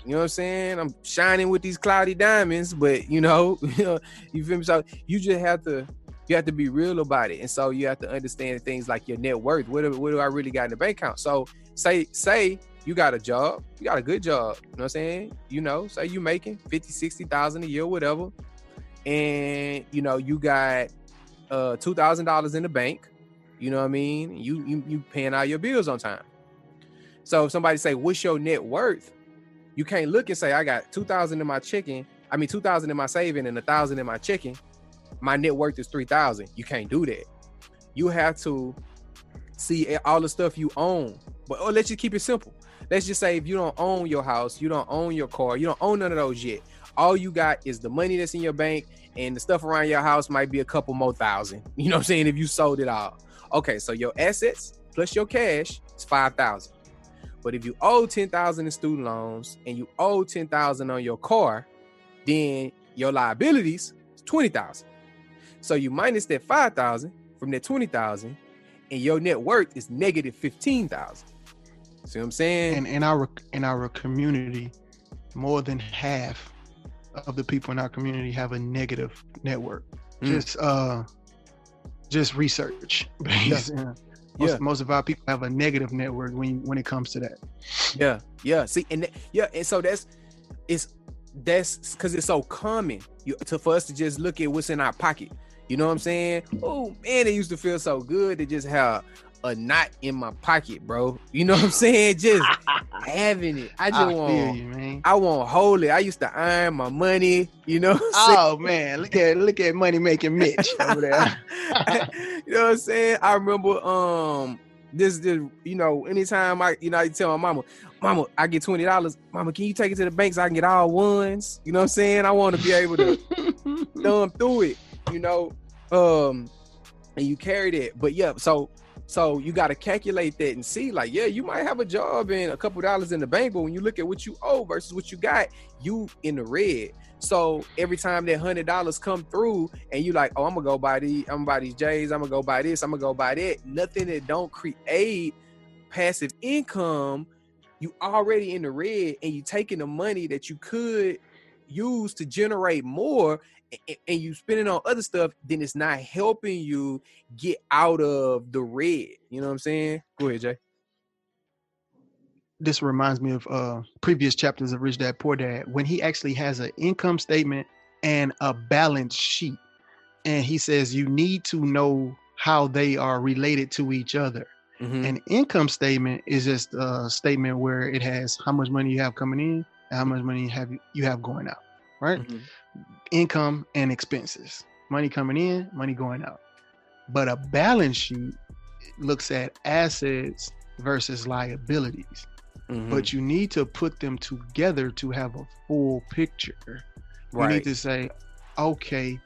[0.05, 0.79] you know what I'm saying.
[0.79, 3.99] I'm shining with these cloudy diamonds, but you know, you know,
[4.33, 4.64] you feel me.
[4.64, 5.85] So you just have to,
[6.29, 9.09] you have to be real about it, and so you have to understand things like
[9.09, 9.69] your net worth.
[9.69, 11.19] What do, what do I really got in the bank account?
[11.19, 14.59] So say say you got a job, you got a good job.
[14.62, 15.33] You know what I'm saying?
[15.49, 18.31] You know, say you making 50, 60,000 a year, whatever,
[19.05, 20.88] and you know you got
[21.51, 23.09] uh two thousand dollars in the bank
[23.59, 24.37] you know what I mean?
[24.37, 26.23] You you you paying all your bills on time.
[27.25, 29.12] So if somebody say, "What's your net worth?"
[29.75, 32.61] You can't look and say, "I got two thousand in my chicken." I mean, two
[32.61, 34.55] thousand in my saving and a thousand in my chicken.
[35.21, 36.51] My net worth is three thousand.
[36.57, 37.25] You can't do that.
[37.94, 38.75] You have to
[39.57, 41.18] see all the stuff you own.
[41.49, 42.55] But oh, let's just keep it simple.
[42.90, 45.66] Let's just say if you don't own your house, you don't own your car, you
[45.66, 46.61] don't own none of those yet.
[46.97, 50.01] All you got is the money that's in your bank, and the stuff around your
[50.01, 51.62] house might be a couple more thousand.
[51.77, 52.27] You know what I'm saying?
[52.27, 53.18] If you sold it all.
[53.52, 56.74] Okay, so your assets plus your cash is five thousand.
[57.42, 61.02] But if you owe ten thousand in student loans and you owe ten thousand on
[61.02, 61.66] your car,
[62.26, 64.88] then your liabilities is twenty thousand.
[65.61, 68.37] So you minus that five thousand from that twenty thousand,
[68.90, 71.28] and your net worth is negative fifteen thousand.
[72.04, 72.74] See what I'm saying?
[72.76, 74.72] And in our in our community,
[75.34, 76.52] more than half
[77.26, 79.84] of the people in our community have a negative network.
[80.20, 80.26] Mm.
[80.28, 81.04] Just uh
[82.09, 83.09] just research.
[83.27, 83.61] Yeah.
[84.38, 84.59] Most, yeah.
[84.61, 87.38] most of our people have a negative network when when it comes to that.
[87.97, 88.66] Yeah, yeah.
[88.66, 90.07] See, and th- yeah, and so that's
[90.68, 90.94] it's
[91.42, 94.81] that's because it's so common you, to for us to just look at what's in
[94.81, 95.33] our pocket.
[95.68, 96.42] You know what I'm saying?
[96.62, 99.05] Oh man, it used to feel so good to just have
[99.44, 101.18] a knot in my pocket, bro.
[101.33, 102.18] You know what I'm saying?
[102.18, 102.44] Just
[103.07, 103.72] having it.
[103.79, 105.88] I just I want you, I want hold it.
[105.88, 107.98] I used to iron my money, you know.
[108.14, 111.38] Oh man, look at look at money making Mitch over there.
[112.46, 113.18] you know what I'm saying?
[113.22, 114.59] I remember um
[114.92, 117.62] this this you know, anytime I you know I tell my mama,
[118.03, 119.16] Mama, I get twenty dollars.
[119.33, 121.61] Mama, can you take it to the bank so I can get all ones?
[121.64, 122.24] You know what I'm saying?
[122.24, 123.16] I want to be able to
[124.03, 124.79] thumb through it,
[125.12, 125.53] you know.
[125.92, 126.51] Um
[127.16, 127.98] and you carried it.
[127.98, 128.70] But yeah, so
[129.09, 132.31] so you got to calculate that and see, like, yeah, you might have a job
[132.31, 134.64] and a couple dollars in the bank, but when you look at what you owe
[134.64, 135.49] versus what you got,
[135.81, 136.90] you in the red.
[137.18, 140.77] So every time that hundred dollars come through, and you like, oh, I'm gonna go
[140.77, 143.14] buy these, I'm gonna buy these J's, I'm gonna go buy this, I'm gonna go
[143.14, 143.64] buy that.
[143.64, 145.35] Nothing that don't create
[145.88, 147.27] passive income,
[147.81, 151.18] you already in the red, and you taking the money that you could
[151.66, 153.40] use to generate more
[154.07, 157.02] and you spend it on other stuff, then it's not helping you
[157.37, 159.09] get out of the red.
[159.31, 160.02] You know what I'm saying?
[160.18, 160.57] Go ahead, Jay.
[162.61, 166.35] This reminds me of uh previous chapters of Rich Dad Poor Dad when he actually
[166.35, 167.66] has an income statement
[168.02, 169.59] and a balance sheet.
[170.24, 174.46] And he says you need to know how they are related to each other.
[174.81, 175.04] Mm-hmm.
[175.04, 179.14] An income statement is just a statement where it has how much money you have
[179.14, 181.62] coming in and how much money you have you have going out,
[182.00, 182.20] right?
[182.20, 182.38] Mm-hmm
[183.11, 186.40] income and expenses money coming in money going out
[187.11, 188.34] but a balance sheet
[188.98, 192.26] looks at assets versus liabilities
[192.68, 192.90] mm-hmm.
[192.90, 196.56] but you need to put them together to have a full picture
[197.32, 197.48] right.
[197.48, 198.08] you need to say
[198.58, 199.18] okay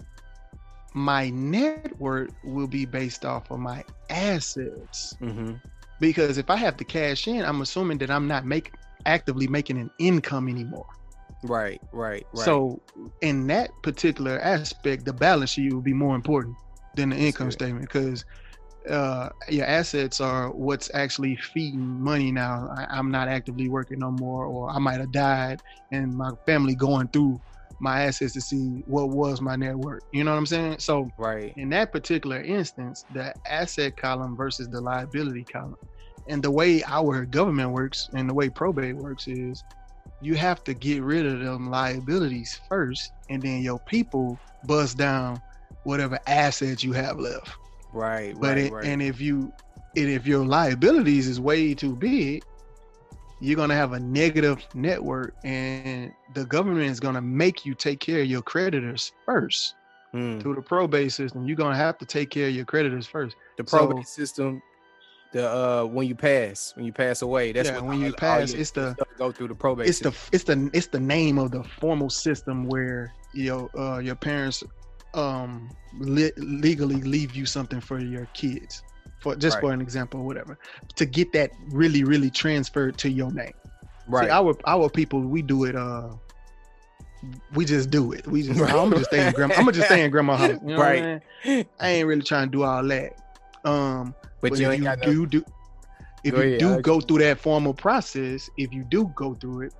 [0.94, 5.54] my net worth will be based off of my assets mm-hmm.
[6.00, 8.72] because if i have to cash in i'm assuming that i'm not make
[9.06, 10.86] actively making an income anymore
[11.42, 12.44] Right, right, right.
[12.44, 12.80] So
[13.20, 16.56] in that particular aspect, the balance sheet will be more important
[16.94, 18.24] than the income statement because
[18.88, 22.68] uh, your assets are what's actually feeding money now.
[22.76, 26.74] I, am not actively working no more, or I might have died, and my family
[26.74, 27.40] going through
[27.80, 30.02] my assets to see what was my net worth.
[30.12, 30.76] You know what I'm saying?
[30.78, 35.76] So, right in that particular instance, the asset column versus the liability column,
[36.28, 39.62] and the way our government works and the way probate works is
[40.22, 45.40] you have to get rid of them liabilities first, and then your people bust down
[45.82, 47.50] whatever assets you have left.
[47.92, 48.34] Right.
[48.34, 48.84] But right, it, right.
[48.84, 49.52] and if you
[49.96, 52.44] and if your liabilities is way too big,
[53.40, 58.20] you're gonna have a negative network, and the government is gonna make you take care
[58.20, 59.74] of your creditors first.
[60.14, 60.40] Mm.
[60.40, 63.34] Through the probate system, you're gonna have to take care of your creditors first.
[63.56, 64.62] The probate so, system
[65.32, 68.50] The uh when you pass, when you pass away, that's Yeah, when you all pass,
[68.50, 69.88] your it's the- go through the probate.
[69.88, 74.14] it's the it's the it's the name of the formal system where your uh your
[74.14, 74.62] parents
[75.14, 78.82] um le- legally leave you something for your kids
[79.20, 80.58] for just for an example or whatever
[80.96, 83.52] to get that really really transferred to your name
[84.08, 84.26] right.
[84.26, 86.10] See, our our people we do it uh
[87.54, 90.36] we just do it we just i'm just staying grandma i'm just stay in grandma
[90.36, 91.66] house you know what I'm Right.
[91.80, 93.12] i ain't really trying to do all that
[93.64, 95.44] um but, but you you do do
[96.24, 96.82] if Go you ahead, do Alex.
[96.82, 99.72] go through that formal process, if you do go through it,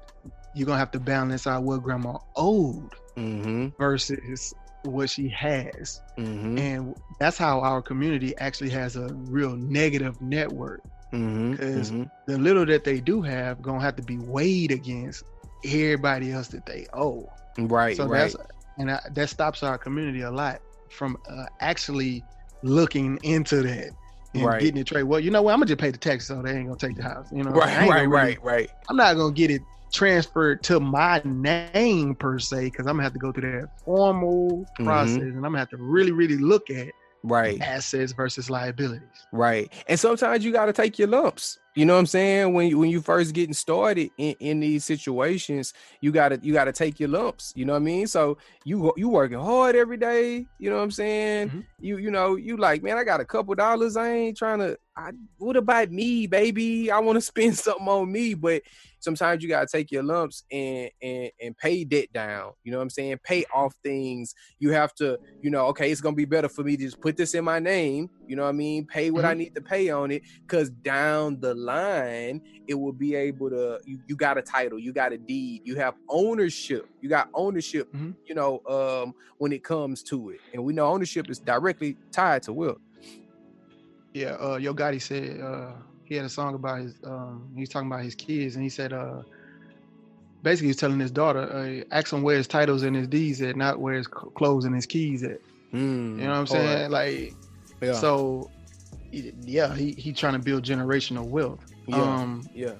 [0.54, 6.00] you're gonna have to balance out what grandma owed mm-hmm, versus what she has.
[6.18, 10.82] mm-hmm, And that's how our community actually has a real negative network.
[11.12, 12.04] mm-hmm, 'cause mm-hmm.
[12.26, 15.24] The little that they do have gonna have to be weighed against
[15.64, 17.28] everybody else that they owe.
[17.58, 18.32] right, So right.
[18.32, 18.36] that's
[18.78, 22.24] and I, that stops our community a lot from uh, actually
[22.62, 23.90] looking into that
[24.34, 24.60] and Right.
[24.60, 25.02] getting it trade.
[25.04, 25.52] Well, you know what?
[25.52, 27.26] I'm gonna just pay the taxes, so they ain't gonna take the house.
[27.32, 28.70] You know, Right, right, really- right, right.
[28.88, 33.12] I'm not gonna get it transferred to my name per se, because I'm gonna have
[33.12, 34.84] to go through that formal Mhm.
[34.84, 36.88] process, and I'm gonna have to really, really look at
[37.24, 39.06] Right, assets versus liabilities.
[39.32, 39.72] right.
[39.86, 41.58] And sometimes you got to take your lumps.
[41.74, 42.52] You know what I'm saying?
[42.52, 46.72] When you, when you first getting started in, in these situations, you gotta you gotta
[46.72, 47.52] take your lumps.
[47.56, 48.06] You know what I mean?
[48.06, 50.46] So you you working hard every day.
[50.58, 51.48] You know what I'm saying?
[51.50, 51.64] Mhm.
[51.80, 53.96] You you know you like man, I got a couple dollars.
[53.96, 54.78] I ain't trying to.
[54.96, 56.90] I what about me, baby?
[56.90, 58.62] I want to spend something on me, but
[59.00, 62.52] sometimes you gotta take your lumps and and and pay debt down.
[62.62, 63.18] You know what I'm saying?
[63.24, 64.34] Pay off things.
[64.58, 67.16] You have to, you know, okay, it's gonna be better for me to just put
[67.16, 68.10] this in my name.
[68.26, 68.86] You know what I mean?
[68.86, 73.14] Pay what I need to pay on it, cause down the line it will be
[73.14, 73.78] able to.
[73.84, 76.86] You, you got a title, you got a deed, you have ownership.
[77.00, 77.92] You got ownership.
[77.92, 78.14] Mhm.
[78.26, 82.42] You know, um, when it comes to it, and we know ownership is directly tied
[82.44, 82.78] to wealth.
[84.12, 85.72] Yeah, uh, Yo Gotti said uh,
[86.04, 86.94] he had a song about his.
[87.04, 89.22] Um, he was talking about his kids, and he said, uh,
[90.42, 93.56] basically, he's telling his daughter, uh, ask him where his titles and his deeds at,
[93.56, 95.40] not where his clothes and his keys at.
[96.20, 96.90] You know what I'm saying?
[96.90, 97.34] Like,
[97.80, 97.92] Yeah.
[97.92, 98.50] so,
[99.10, 101.64] yeah, he he trying to build generational wealth.
[101.86, 102.02] yeah.
[102.02, 102.74] Um, yeah.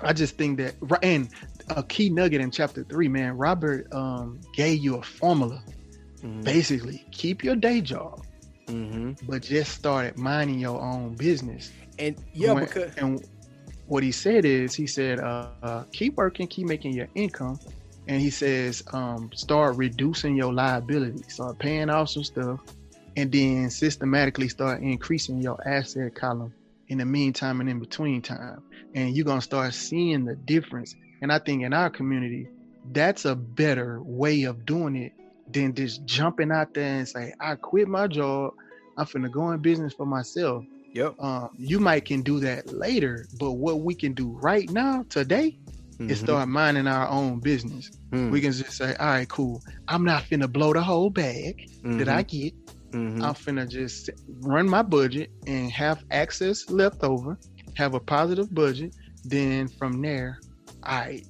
[0.00, 1.28] I just think that, and
[1.70, 5.62] a key nugget in chapter three, man, Robert um, gave you a formula.
[6.24, 6.44] Mhm.
[6.44, 8.24] Basically, keep your day job,
[8.72, 9.16] Mhm.
[9.28, 11.72] but just started minding your own business.
[11.98, 13.22] And yeah, When- because and
[13.86, 17.60] what he said is he said uh, uh keep working keep making your income
[18.06, 22.60] and he says um start reducing your liability start paying off some stuff
[23.16, 26.52] and then systematically start increasing your asset column
[26.88, 28.62] in the meantime and in between time
[28.94, 32.48] and you're gonna start seeing the difference and i think in our community
[32.92, 35.12] that's a better way of doing it
[35.52, 38.52] than just jumping out there and say i quit my job
[38.96, 41.14] i'm finna go in business for myself yep.
[41.20, 45.58] um, you might can do that later, but what we can do right now, today,
[46.00, 46.24] is Mhm.
[46.24, 47.90] start minding our own business.
[48.12, 48.30] Mhm.
[48.30, 49.62] We can just say, all right, cool.
[49.88, 51.54] I'm not finna blow the whole bag
[51.98, 52.52] that I get.
[52.92, 53.22] Mhm.
[53.22, 57.38] I'm finna just run my budget and have access left over,
[57.74, 58.92] have a positive budget.
[59.24, 60.38] Then from there,
[60.84, 61.24] right,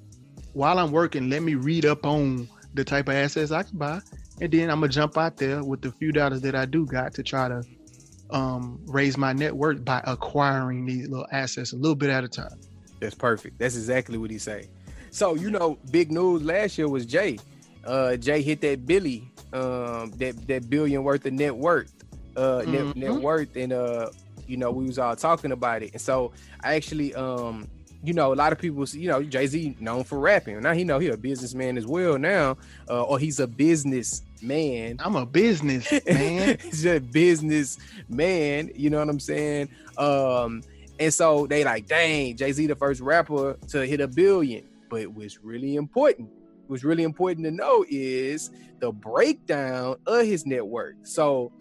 [0.55, 4.01] while I'm working, let me read up on the type of assets I can buy.
[4.43, 7.15] And then I'm gonna jump out there with the few dollars that I do got
[7.15, 7.63] to try to
[8.31, 12.29] um, raise my net worth by acquiring these little assets a little bit at a
[12.29, 12.59] time.
[12.99, 13.61] That's perfect.
[13.61, 14.69] That's exactly what he say.
[15.13, 17.39] So you know, big news last year was Jay.
[17.85, 21.95] Uh, Jay hit that Billy, um, that that billion worth of net worth,
[22.37, 24.11] uh, net, net worth, and uh,
[24.49, 25.93] you know, we was all talking about it.
[25.93, 26.33] And so
[26.65, 27.69] I actually, um,
[28.05, 30.61] you know, a lot of people, you know, Jay Z known for rapping.
[30.61, 32.57] Now he know he a businessman as well now,
[32.91, 34.97] uh, or he's a business man.
[34.99, 36.59] I'm a business man.
[36.62, 38.71] He's a business man.
[38.75, 39.69] You know what I'm saying?
[39.97, 40.62] Um,
[40.99, 44.65] and so they like, dang, Jay Z the first rapper to hit a billion.
[44.91, 46.29] But what's really important,
[46.67, 50.97] what's really important to know is the breakdown of his network.
[51.05, 51.53] So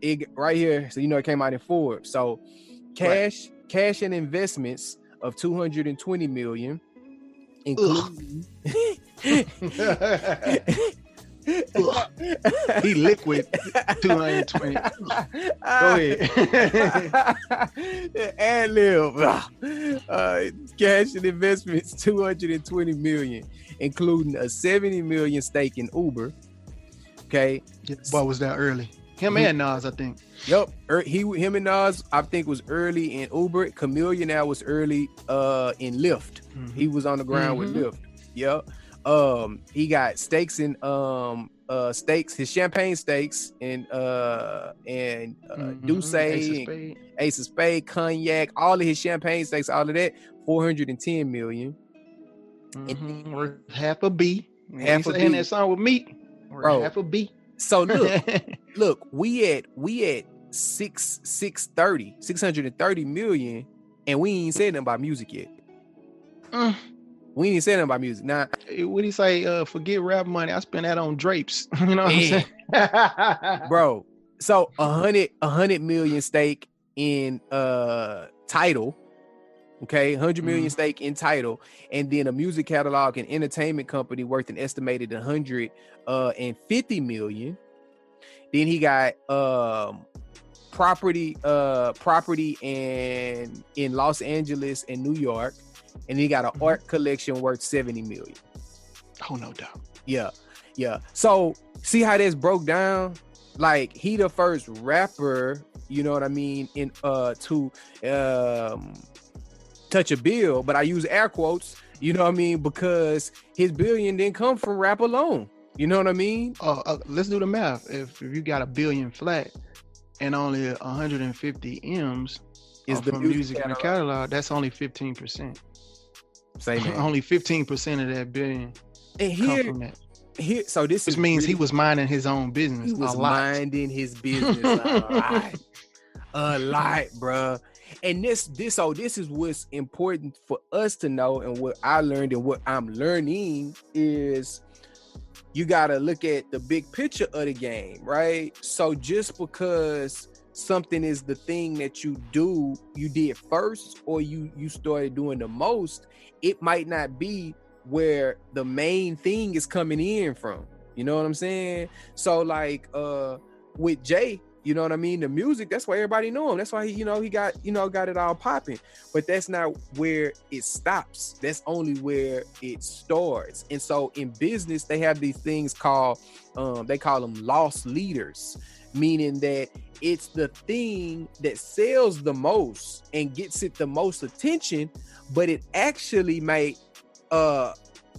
[0.00, 2.10] it right here, so you know it came out in Forbes.
[2.10, 2.40] So
[2.94, 6.80] cash, cash and investments of 220 million,
[7.64, 8.44] including
[12.82, 13.46] he liquid
[14.00, 14.74] 220.
[14.74, 14.80] Go
[15.70, 16.30] ahead.
[18.38, 19.16] Ad lib.
[20.08, 20.44] Uh,
[20.78, 23.44] cash and investments 220 million,
[23.80, 26.32] including a 70 million stake in Uber.
[27.24, 27.62] Okay.
[28.10, 28.90] what was that early?
[29.18, 30.18] Him and Nas, I think.
[30.46, 30.70] Yep.
[30.90, 33.70] Er, he him and Nas, I think, was early in Uber.
[33.70, 36.40] Chamillionaire was early uh in Lyft.
[36.74, 37.82] He was on the ground with Mhm.
[37.84, 37.98] Lyft.
[38.34, 38.68] Yep.
[39.04, 45.56] Um, he got stakes in um uh stakes, his champagne stakes, and uh and uh,
[45.56, 45.86] Mhm.
[45.86, 46.96] D'USSÉ, Ace of Spade.
[47.18, 50.12] Ace of Spade, cognac, all of his champagne stakes, all of that,
[50.46, 51.76] four hundred and ten million.
[52.72, 53.32] Mhm.
[53.32, 54.48] Worth half a B.
[54.80, 56.08] Half a a that song with meat.
[56.50, 56.82] Worth Bro.
[56.82, 57.30] half a B.
[57.62, 58.22] So look,
[58.76, 63.66] look, we at we at six six thirty, six hundred and thirty million,
[64.06, 65.48] and we ain't said nothing about music yet.
[66.52, 66.74] Mm.
[67.34, 68.24] We ain't said nothing about music.
[68.24, 68.48] Now,
[68.80, 69.44] what do you say?
[69.44, 70.52] Uh, forget rap money.
[70.52, 71.68] I spend that on drapes.
[71.80, 72.42] you know what Yeah.
[72.74, 73.60] I'm saying?
[73.68, 74.04] bro,
[74.40, 78.96] so a hundred a hundred million stake in uh Tidal.
[79.82, 80.72] Okay, 100 million Mhm.
[80.72, 85.70] stake in Tidal, and then a music catalog and entertainment company worth an estimated 100
[86.06, 87.58] uh and 50 million.
[88.52, 90.06] Then he got um
[90.70, 95.54] property uh property and in Los Angeles and New York,
[96.08, 96.66] and he got an Mhm.
[96.66, 98.36] art collection worth 70 million.
[99.30, 99.80] oh no doubt.
[100.06, 100.30] Yeah,
[100.76, 100.98] yeah.
[101.12, 103.14] So see how this broke down?
[103.58, 107.70] Like he the first rapper, you know what I mean, in uh to
[108.04, 108.94] um
[109.92, 113.70] touch a bill, but I use air quotes, you know what I mean, because his
[113.70, 115.48] billion didn't come from rap alone.
[115.76, 116.54] You know what I mean?
[116.60, 117.88] Uh, uh, let's do the math.
[117.88, 119.50] If, if you got a billion flat
[120.20, 122.40] and only 150 M's
[122.86, 125.60] Is the from music music in the catalog, that's only 15 percent.
[126.58, 128.72] Say only 15 percent of that billion
[129.18, 129.98] and come here, from that,
[130.38, 134.14] here, so this which means he was minding his own business he was minding his
[134.22, 135.54] business a lot,
[136.34, 137.60] a lot, bruh.
[138.02, 142.00] And this, this, so this is what's important for us to know, and what I
[142.00, 144.60] learned and what I'm learning is
[145.52, 148.56] you gotta look at the big picture of the game, right?
[148.64, 154.50] So just because something is the thing that you do, you did first, or you
[154.56, 156.06] you started doing the most,
[156.40, 160.66] it might not be where the main thing is coming in from.
[160.94, 161.88] You know what I'm saying?
[162.14, 163.38] So like uh
[163.76, 165.20] with Jay, you know what I mean?
[165.20, 166.58] The music, that's why everybody know him.
[166.58, 168.78] That's why he, you know, he got, you know, got it all popping.
[169.12, 171.36] But that's not where it stops.
[171.40, 173.64] That's only where it starts.
[173.70, 176.18] And so in business, they have these things called
[176.56, 178.58] um, they call them loss leaders,
[178.94, 179.68] meaning that
[180.00, 184.90] it's the thing that sells the most and gets it the most attention,
[185.32, 186.78] but it actually might
[187.30, 187.72] uh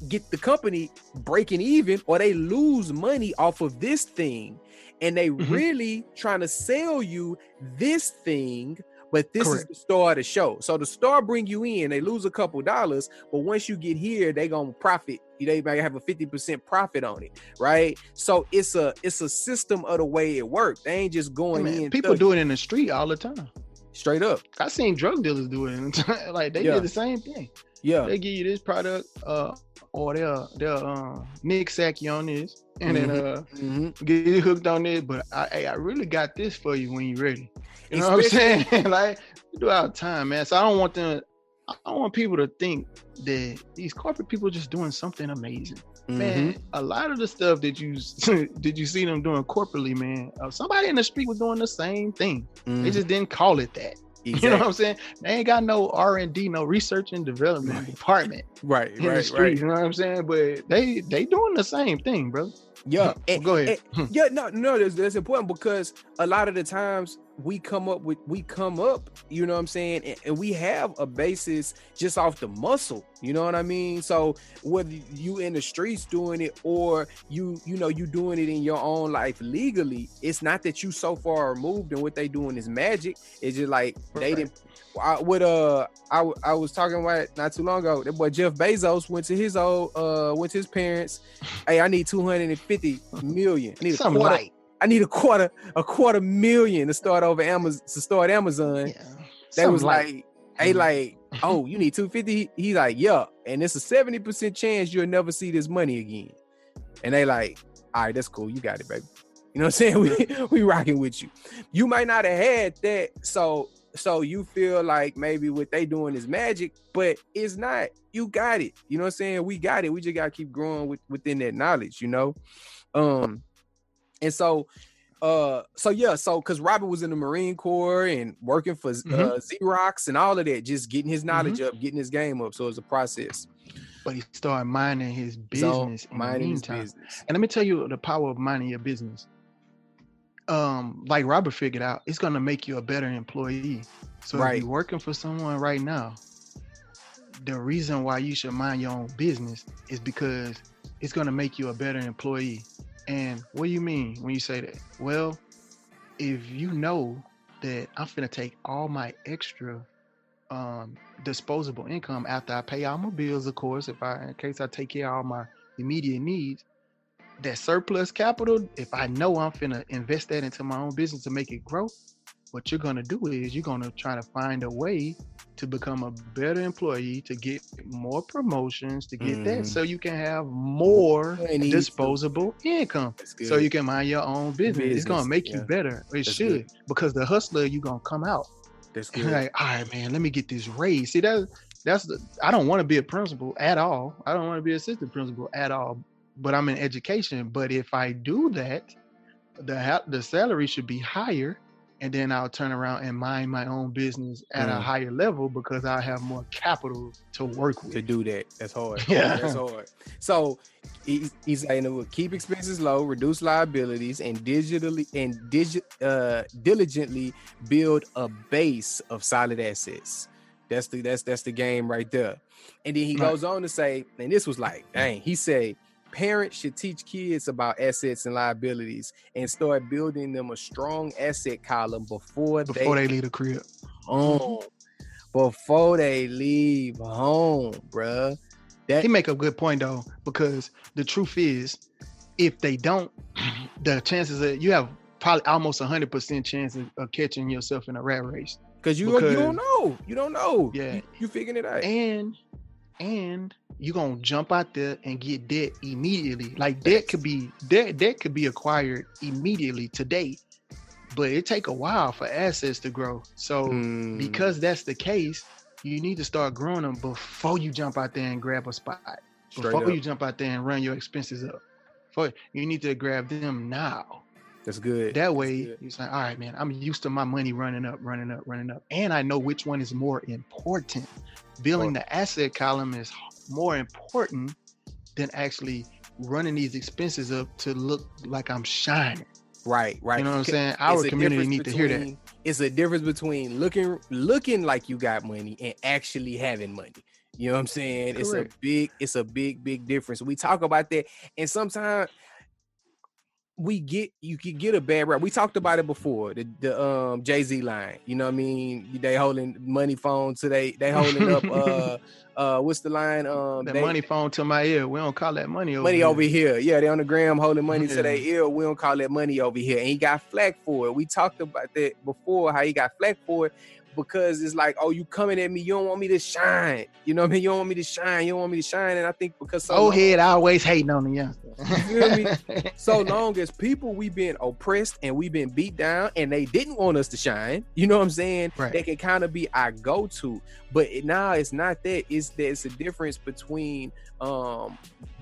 [0.10, 4.60] get the company breaking even or they lose money off of this thing
[5.02, 5.50] and they Mhm.
[5.50, 7.38] really trying to sell you
[7.78, 8.78] this thing
[9.12, 12.02] but this is the star of the show so the star bring you in they
[12.02, 15.96] lose a couple dollars but once you get here they gonna profit they might have
[15.96, 20.38] a 50% profit on it right so it's a it's a system of the way
[20.38, 22.20] it works they ain't just going in people thugging.
[22.20, 23.50] do it in the street all the time.
[23.94, 26.08] Straight up I seen drug dealers do it.
[26.32, 26.74] like they Yeah.
[26.74, 27.50] did the same thing.
[27.82, 29.56] yeah They give you this product, uh,
[29.92, 34.06] or they'll they'll uh, Nick sack you on this, and then uh, Mhm.
[34.06, 35.02] get you hooked on this.
[35.02, 37.50] But I, hey, I really got this for you when you're ready.
[37.90, 38.66] You know what I'm saying?
[38.90, 39.20] like
[39.60, 40.46] do our time, man.
[40.46, 41.22] So I don't want them.
[41.68, 42.88] I don't want people to think
[43.24, 45.78] that these corporate people are just doing something amazing.
[46.10, 46.18] Mhm.
[46.18, 47.96] Man, a lot of the stuff that you
[48.60, 50.32] did you see them doing corporately, man.
[50.44, 52.46] Uh, somebody in the street was doing the same thing.
[52.66, 52.94] They Mhm.
[52.94, 53.96] just didn't call it that.
[54.26, 54.96] You know what I'm saying?
[55.22, 57.86] They ain't got no R and D, no research and development Right.
[57.88, 59.40] department right in the right street.
[59.42, 60.26] right You know what I'm saying?
[60.26, 62.50] But they they doing the same thing, bro.
[62.86, 63.80] yeah Well, go ahead.
[64.12, 68.02] Yeah, no, no, that's, that's important because a lot of the times we come up
[68.02, 71.74] with we come up, you know what I'm saying, and, and we have a basis
[71.96, 74.02] just off the muscle, you know what I mean?
[74.02, 78.50] So whether you in the streets doing it or you, you know, you doing it
[78.50, 82.28] in your own life legally, it's not that you so far removed and what they
[82.28, 83.18] doing is magic.
[83.42, 84.62] It's just like they didn't
[85.02, 88.54] I, with uh I, I was talking about not too long ago that boy Jeff
[88.54, 91.22] Bezos went to his old uh went to his parents
[91.68, 94.53] hey I need 250 million I need a Something quarter light.
[94.84, 98.88] I need a quarter, a quarter million to start over Amazon to start Amazon.
[98.90, 99.04] Yeah.
[99.56, 100.06] They was light.
[100.16, 100.26] like,
[100.60, 100.76] hey, Mhm.
[100.76, 102.50] like, oh, you need 250.
[102.58, 103.26] He's like, yeah.
[103.46, 106.32] And it's a 70% chance you'll never see this money again.
[107.02, 107.60] And they like,
[107.94, 108.50] all right, that's cool.
[108.50, 109.06] You got it, baby.
[109.54, 110.00] You know what I'm saying?
[110.50, 111.30] We we rocking with you.
[111.72, 113.12] You might not have had that.
[113.26, 117.90] So so you feel like maybe what they doing is magic, but it's not.
[118.12, 118.74] You got it.
[118.90, 119.46] You know what I'm saying?
[119.46, 119.94] We got it.
[119.94, 122.36] We just gotta keep growing with, within that knowledge, you know.
[122.96, 123.44] Um,
[124.24, 124.68] and so
[125.22, 128.94] uh so yeah so because robert was in the marine corps and working for uh
[129.08, 129.38] Mhm.
[129.40, 131.66] xerox and all of that just getting his knowledge Mm-hmm.
[131.68, 133.48] up getting his game up so it's a process
[134.06, 137.48] but he started minding his So, business in the minding his business And let me
[137.48, 139.28] tell you the power of minding your business.
[140.50, 143.88] Um, like Robert figured out, it's gonna make you a better employee.
[144.26, 144.58] So Right.
[144.58, 146.22] if you're working for someone right now,
[147.46, 150.64] the reason why you should mind your own business is because
[151.02, 152.68] it's gonna make you a better employee.
[153.08, 154.80] And what do you mean when you say that?
[155.00, 155.38] Well,
[156.20, 157.22] if you know
[157.62, 159.82] that I'm finna take all my extra
[160.52, 164.62] um disposable income after I pay all my bills, of course, if I in case
[164.62, 165.46] I take care of all my
[165.78, 166.64] immediate needs,
[167.42, 171.30] that surplus capital, if I know I'm finna invest that into my own business to
[171.30, 171.88] make it grow,
[172.52, 175.16] what you're gonna do is you're gonna try to find a way
[175.56, 179.66] to become a better employee, to get more promotions, to get that Mhm.
[179.68, 181.70] so you can have more Money.
[181.70, 183.14] disposable income.
[183.44, 184.96] So you can mind your own business.
[184.96, 186.06] It's gonna Business, make you better.
[186.12, 186.72] It That's should good.
[186.88, 188.48] because the hustler, you gonna come out
[188.94, 189.26] That's good.
[189.32, 191.12] like, all right, man, let me get this raise.
[191.12, 191.48] See that
[191.86, 194.16] that's the I don't want to be a principal at all.
[194.26, 195.98] I don't want to be assistant principal at all.
[196.38, 197.50] But I'm in education.
[197.50, 198.96] But if I do that,
[199.58, 201.60] the the salary should be higher,
[202.04, 204.82] and then I'll turn around and mind my own business at a Mm.
[204.82, 207.94] higher level because I have more capital to work with.
[207.94, 208.44] to do that.
[208.60, 209.02] That's hard.
[209.08, 209.38] Yeah.
[209.38, 209.88] that's hard.
[210.20, 210.60] So
[211.06, 217.34] he, he's saying to keep expenses low, reduce liabilities, and digitally and digi- uh, diligently
[217.70, 220.28] build a base of solid assets.
[220.70, 222.36] That's the that's that's the game right there.
[222.86, 223.30] And then he Right.
[223.30, 225.78] goes on to say, and this was like, dang, he said
[226.14, 231.62] parents should teach kids about assets and liabilities and start building them a strong asset
[231.64, 233.64] column before, Before they, they leave the crib.
[234.06, 234.40] home.
[234.40, 234.68] Mm-hmm.
[235.34, 238.38] Before they leave home, bruh.
[238.88, 241.78] That He make a good point though, because the truth is,
[242.38, 243.12] if they don't,
[243.84, 244.90] the chances that you have
[245.20, 248.60] probably almost a hundred percent chance of, of catching yourself in a rat race.
[248.84, 249.98] Cause you you don't know.
[250.06, 250.70] You don't know.
[250.76, 250.96] Yeah.
[250.96, 251.84] You, you figuring it out.
[251.84, 252.36] and
[253.00, 256.56] and you gonna jump out there and get debt immediately.
[256.58, 260.40] Like debt could be debt debt could be acquired immediately today,
[261.16, 263.24] but it take a while for assets to grow.
[263.36, 265.46] So Mm, because that's the case,
[265.84, 269.20] you need to start growing them before you jump out there and grab a spot.
[269.50, 269.90] straight Before up.
[269.92, 271.62] you jump out there and run your expenses up.
[272.12, 274.24] For you need to grab them now.
[274.66, 275.16] That's good.
[275.16, 275.80] That way, good.
[275.80, 278.70] you say, all right, man, I'm used to my money running up, running up, running
[278.72, 278.84] up.
[278.90, 281.08] And I know which one is more important.
[281.62, 283.12] Building the asset column is
[283.50, 284.56] more important
[285.16, 285.86] than actually
[286.20, 289.26] running these expenses up to look like I'm shining.
[289.66, 290.20] right, right.
[290.20, 290.76] You know what I'm saying?
[290.80, 292.18] Our community need to hear that.
[292.44, 296.94] It's a difference between looking looking like you got money and actually having money.
[297.38, 298.16] You know what I'm saying?
[298.20, 300.22] It's a big, it's a big, big difference.
[300.22, 302.12] We talk about that, and sometimes
[303.56, 305.22] we get you can get a bad rap.
[305.22, 306.34] We talked about it before.
[306.34, 308.00] The the um Jay Z line.
[308.06, 309.00] You know what I mean?
[309.00, 310.72] They holding money phone today.
[310.72, 311.98] They they holding up uh
[312.36, 313.28] uh what's the line?
[313.28, 314.88] Um That they- money phone to my ear.
[314.88, 316.08] We don't call that money over money here.
[316.08, 316.58] over here.
[316.58, 318.50] Yeah, they on the gram holding money to their ear.
[318.50, 319.78] We don't call that money over here.
[319.78, 320.96] And he got flack for it.
[320.96, 323.54] We talked about that before, how he got flack for it
[323.96, 326.86] because it's like, oh, you coming at me, you don't want me to shine.
[327.06, 327.44] You know what I mean?
[327.44, 328.26] You don't want me to shine.
[328.26, 328.98] You don't want me to shine.
[328.98, 331.54] And I think because so Old long, head always hating on the youngster.
[331.88, 332.72] feel me?
[332.76, 336.78] so long as people we've been oppressed and we've been beat down and they didn't
[336.78, 338.52] want us to shine, you know what I'm saying?
[338.58, 338.72] Right.
[338.72, 340.42] They can kind of be our go-to.
[340.72, 342.06] But it, now it's not that.
[342.10, 343.92] It's there's a difference between
[344.22, 344.78] um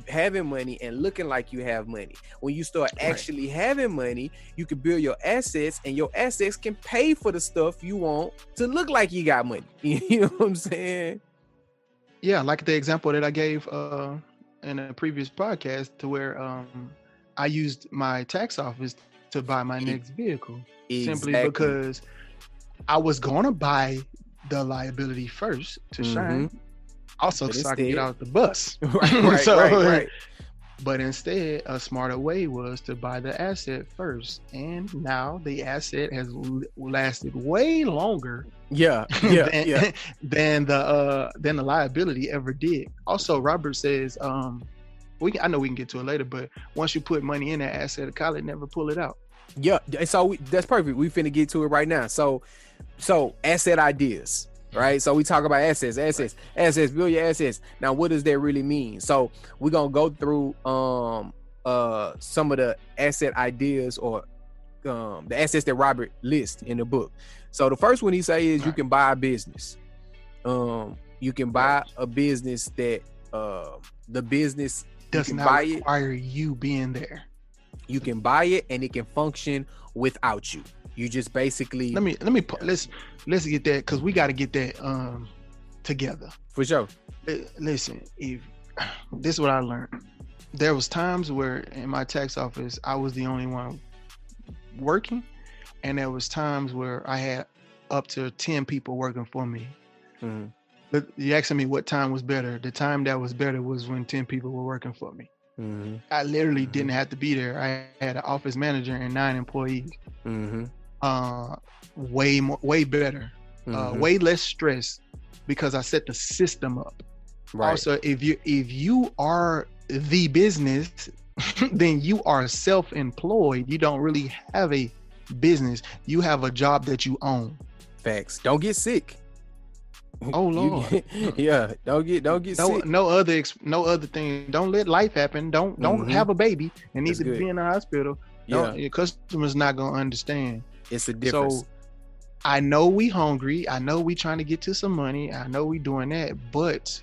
[0.07, 2.19] having money and looking like you have money.
[2.39, 3.11] When you start Right.
[3.11, 7.39] actually having money, you can build your assets and your assets can pay for the
[7.39, 9.63] stuff you want to look like you got money.
[9.83, 11.21] You know what I'm saying?
[12.21, 14.15] yeah, like the example that I gave uh
[14.63, 16.91] in a previous podcast to where um
[17.37, 18.95] I used my tax office
[19.31, 22.01] to buy my next vehicle simply because
[22.87, 23.99] I was gonna buy
[24.49, 26.49] the liability first to shine.
[27.21, 28.77] Also, But so I can get out the bus.
[28.81, 30.09] right, right, So- right, right.
[30.83, 36.11] But instead, a smarter way was to buy the asset first, and now the asset
[36.11, 36.29] has
[36.75, 39.91] lasted way longer Yeah, yeah, than, yeah.
[40.23, 42.87] than the uh than the liability ever did.
[43.05, 44.63] Also, Robert says, um,
[45.19, 47.59] we I know we can get to it later, but once you put money in
[47.59, 49.19] that asset, call it never pull it out.
[49.57, 50.97] Yeah, so we, that's perfect.
[50.97, 52.07] We finna get to it right now.
[52.07, 52.41] So,
[52.97, 55.01] so asset ideas, right?
[55.01, 56.91] So we talk about assets, assets, assets.
[56.91, 57.61] Build your assets.
[57.79, 58.99] Now, what does that really mean?
[58.99, 61.33] So we're gonna go through um
[61.65, 64.23] uh some of the asset ideas or
[64.85, 67.11] um the assets that Robert lists in the book.
[67.51, 69.77] So the first one he say is you can buy a business.
[70.45, 73.01] Um, you can buy a business that
[73.33, 73.71] uh
[74.09, 77.23] the business Does not buy it require you being there.
[77.87, 80.63] you can buy it and it can function without you.
[80.95, 82.87] You just basically Let me let me let's
[83.27, 85.27] let's get that because we got to get that um
[85.83, 86.29] together.
[86.49, 86.87] for sure.
[87.27, 88.41] Li- Listen, if
[89.11, 89.89] this is what I learned,
[90.53, 93.79] there was times where in my tax office I was the only one
[94.77, 95.23] working,
[95.83, 97.45] and there was times where I had
[97.89, 99.67] up to ten people working for me.
[100.21, 100.51] Mhm.
[100.91, 102.59] But you asking me what time was better?
[102.59, 105.29] The time that was better was when ten people were working for me.
[105.59, 105.95] Mm-hmm.
[106.11, 106.71] I literally Mhm.
[106.71, 107.59] didn't have to be there.
[107.59, 109.91] I had an office manager and nine employees.
[110.25, 110.65] Mm-hmm.
[111.01, 111.55] Uh,
[111.95, 113.31] way more, way better,
[113.67, 113.99] uh, Mhm.
[113.99, 114.99] way less stress
[115.47, 117.03] because I set the system up.
[117.53, 117.71] right.
[117.71, 121.09] Also, if you if you are the business,
[121.71, 123.65] then you are self-employed.
[123.69, 124.89] You don't really have a
[125.39, 125.81] business.
[126.05, 127.57] You have a job that you own.
[127.97, 128.39] Facts.
[128.39, 129.17] Don't get sick.
[130.33, 130.89] Oh, Lord.
[130.89, 131.05] get-
[131.37, 131.73] yeah.
[131.85, 132.85] Don't get don't get No, sick.
[132.85, 134.45] no other, no other thing.
[134.49, 135.51] Don't let life happen.
[135.51, 136.11] Don't, don't Mhm.
[136.11, 137.39] have a baby and need That's to good.
[137.39, 138.17] be in the hospital.
[138.47, 138.55] Yeah.
[138.67, 140.63] Don't, your customer's not gonna understand.
[140.91, 141.61] It's a difference.
[141.61, 141.67] So
[142.45, 143.67] I know we hungry.
[143.69, 145.33] I know we trying to get to some money.
[145.33, 147.01] I know we doing that, but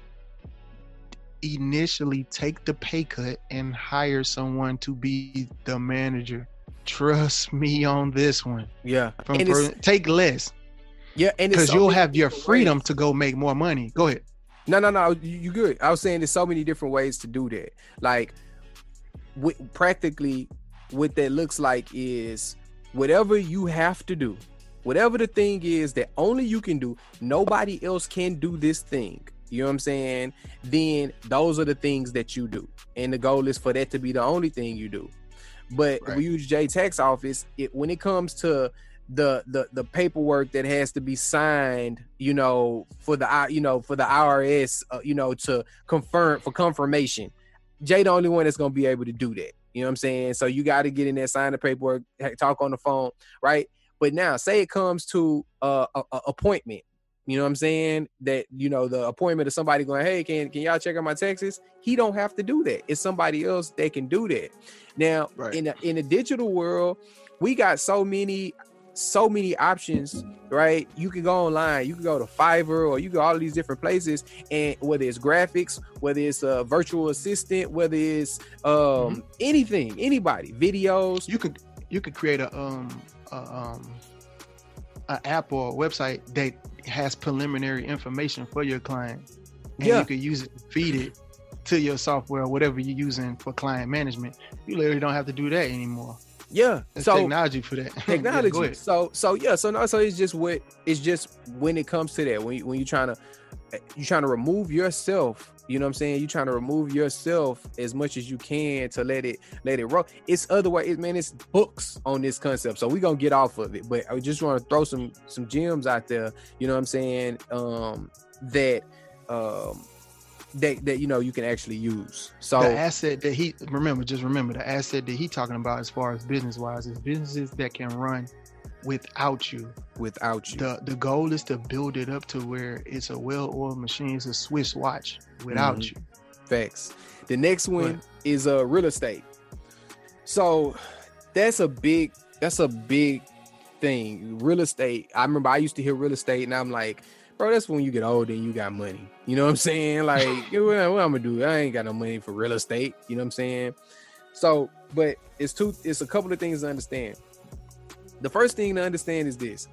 [1.43, 6.49] initially take the pay cut and hire someone to be the manager.
[6.85, 8.67] Trust me on this one.
[8.83, 9.13] yeah.
[9.25, 10.53] From per- take less
[11.15, 12.85] Yeah, and it's because you'll have your freedom ways.
[12.85, 13.91] to go make more money.
[13.95, 14.23] Go ahead.
[14.67, 15.11] No, no, no.
[15.23, 15.79] You, good.
[15.81, 17.73] I was saying there's so many different ways to do that.
[18.01, 18.35] Like,
[19.73, 20.49] practically,
[20.91, 22.57] what that looks like is
[22.99, 24.37] whatever you have to do,
[24.83, 29.27] whatever the thing is that only you can do, nobody else can do this thing.
[29.51, 30.33] You know what I'm saying?
[30.65, 33.99] Then those are the things that you do, and the goal is for that to
[33.99, 35.09] be the only thing you do.
[35.71, 36.17] But Right.
[36.17, 37.47] we use J Tax Office.
[37.57, 38.71] It when it comes to
[39.09, 43.61] the the the paperwork that has to be signed, you know, for the I you
[43.61, 47.31] know for the IRS, uh, you know, to confirm for confirmation.
[47.83, 49.53] Jay the only one that's gonna be able to do that.
[49.75, 50.35] You know what I'm saying?
[50.35, 52.03] So you got to get in there, sign the paperwork,
[52.39, 53.11] talk on the phone,
[53.43, 53.69] right?
[54.01, 56.83] But now, say it comes to uh, a, a appointment.
[57.27, 58.09] You know what I'm saying?
[58.23, 61.15] That you know the appointment of somebody going, hey, can can y'all check out my
[61.15, 61.61] taxes?
[61.83, 62.83] He don't have to do that.
[62.89, 64.51] It's somebody else that can do that.
[64.97, 65.55] Now, Right.
[65.55, 66.97] in a, in the digital world,
[67.41, 68.55] we got so many
[68.99, 70.89] so many options, right?
[70.97, 73.55] You can go online, you can go to Fiverr, or you go all of these
[73.55, 79.95] different places, and whether it's graphics, whether it's a virtual assistant, whether it's um anything,
[79.99, 81.59] anybody, videos, You could
[81.91, 83.95] you could create a um a, um
[85.09, 86.53] an app or a website that
[86.87, 89.23] has preliminary information for your client.
[89.81, 90.01] And Yeah.
[90.01, 91.19] you could use it, feed it
[91.67, 94.37] to your software, or whatever you're using for client management.
[94.67, 96.19] You literally don't have to do that anymore.
[96.51, 96.83] Yeah.
[96.95, 97.93] There's So technology for that.
[98.07, 98.59] Technology.
[98.59, 98.77] ahead.
[98.77, 102.25] so so yeah, so no, so it's just what it's just when it comes to
[102.25, 103.17] that, when you, when you're trying to
[103.97, 106.21] you're trying to remove yourself, you know what I'm saying?
[106.21, 109.87] You're trying to remove yourself as much as you can to let it let it
[109.87, 110.07] roll.
[110.27, 112.79] It's other way, it, man, it's books on this concept.
[112.79, 115.47] So we're gonna get off of it, but I just want to throw some some
[115.47, 117.39] gems out there, you know what I'm saying?
[117.51, 118.11] Um
[118.43, 118.83] that
[119.29, 119.85] um
[120.59, 122.33] that that you know you can actually use.
[122.41, 125.91] So the asset that he remember, just remember the asset that he talking about as
[125.91, 128.27] far as business wise is businesses that can run
[128.85, 129.73] without you.
[129.99, 130.59] without you.
[130.59, 134.27] The the goal is to build it up to where it's a well-oiled machine, it's
[134.27, 135.91] a Swiss watch without Mhm.
[135.91, 135.97] you.
[136.47, 136.95] Facts.
[137.27, 139.25] The next one is uh real estate.
[140.25, 140.77] So
[141.35, 143.23] that's a big that's a big
[143.81, 144.39] thing.
[144.39, 145.11] Real estate.
[145.15, 147.03] I remember I used to hear real estate and I'm like,
[147.39, 149.09] bro, that's when you get old and you got money.
[149.27, 150.05] You know what I'm saying?
[150.05, 151.43] Like, what, what I'm gonna do?
[151.45, 152.95] I ain't got no money for real estate.
[153.09, 153.75] You know what I'm saying?
[154.33, 157.17] So, but it's two, it's a couple of things to understand.
[158.21, 159.69] The first thing to understand is this.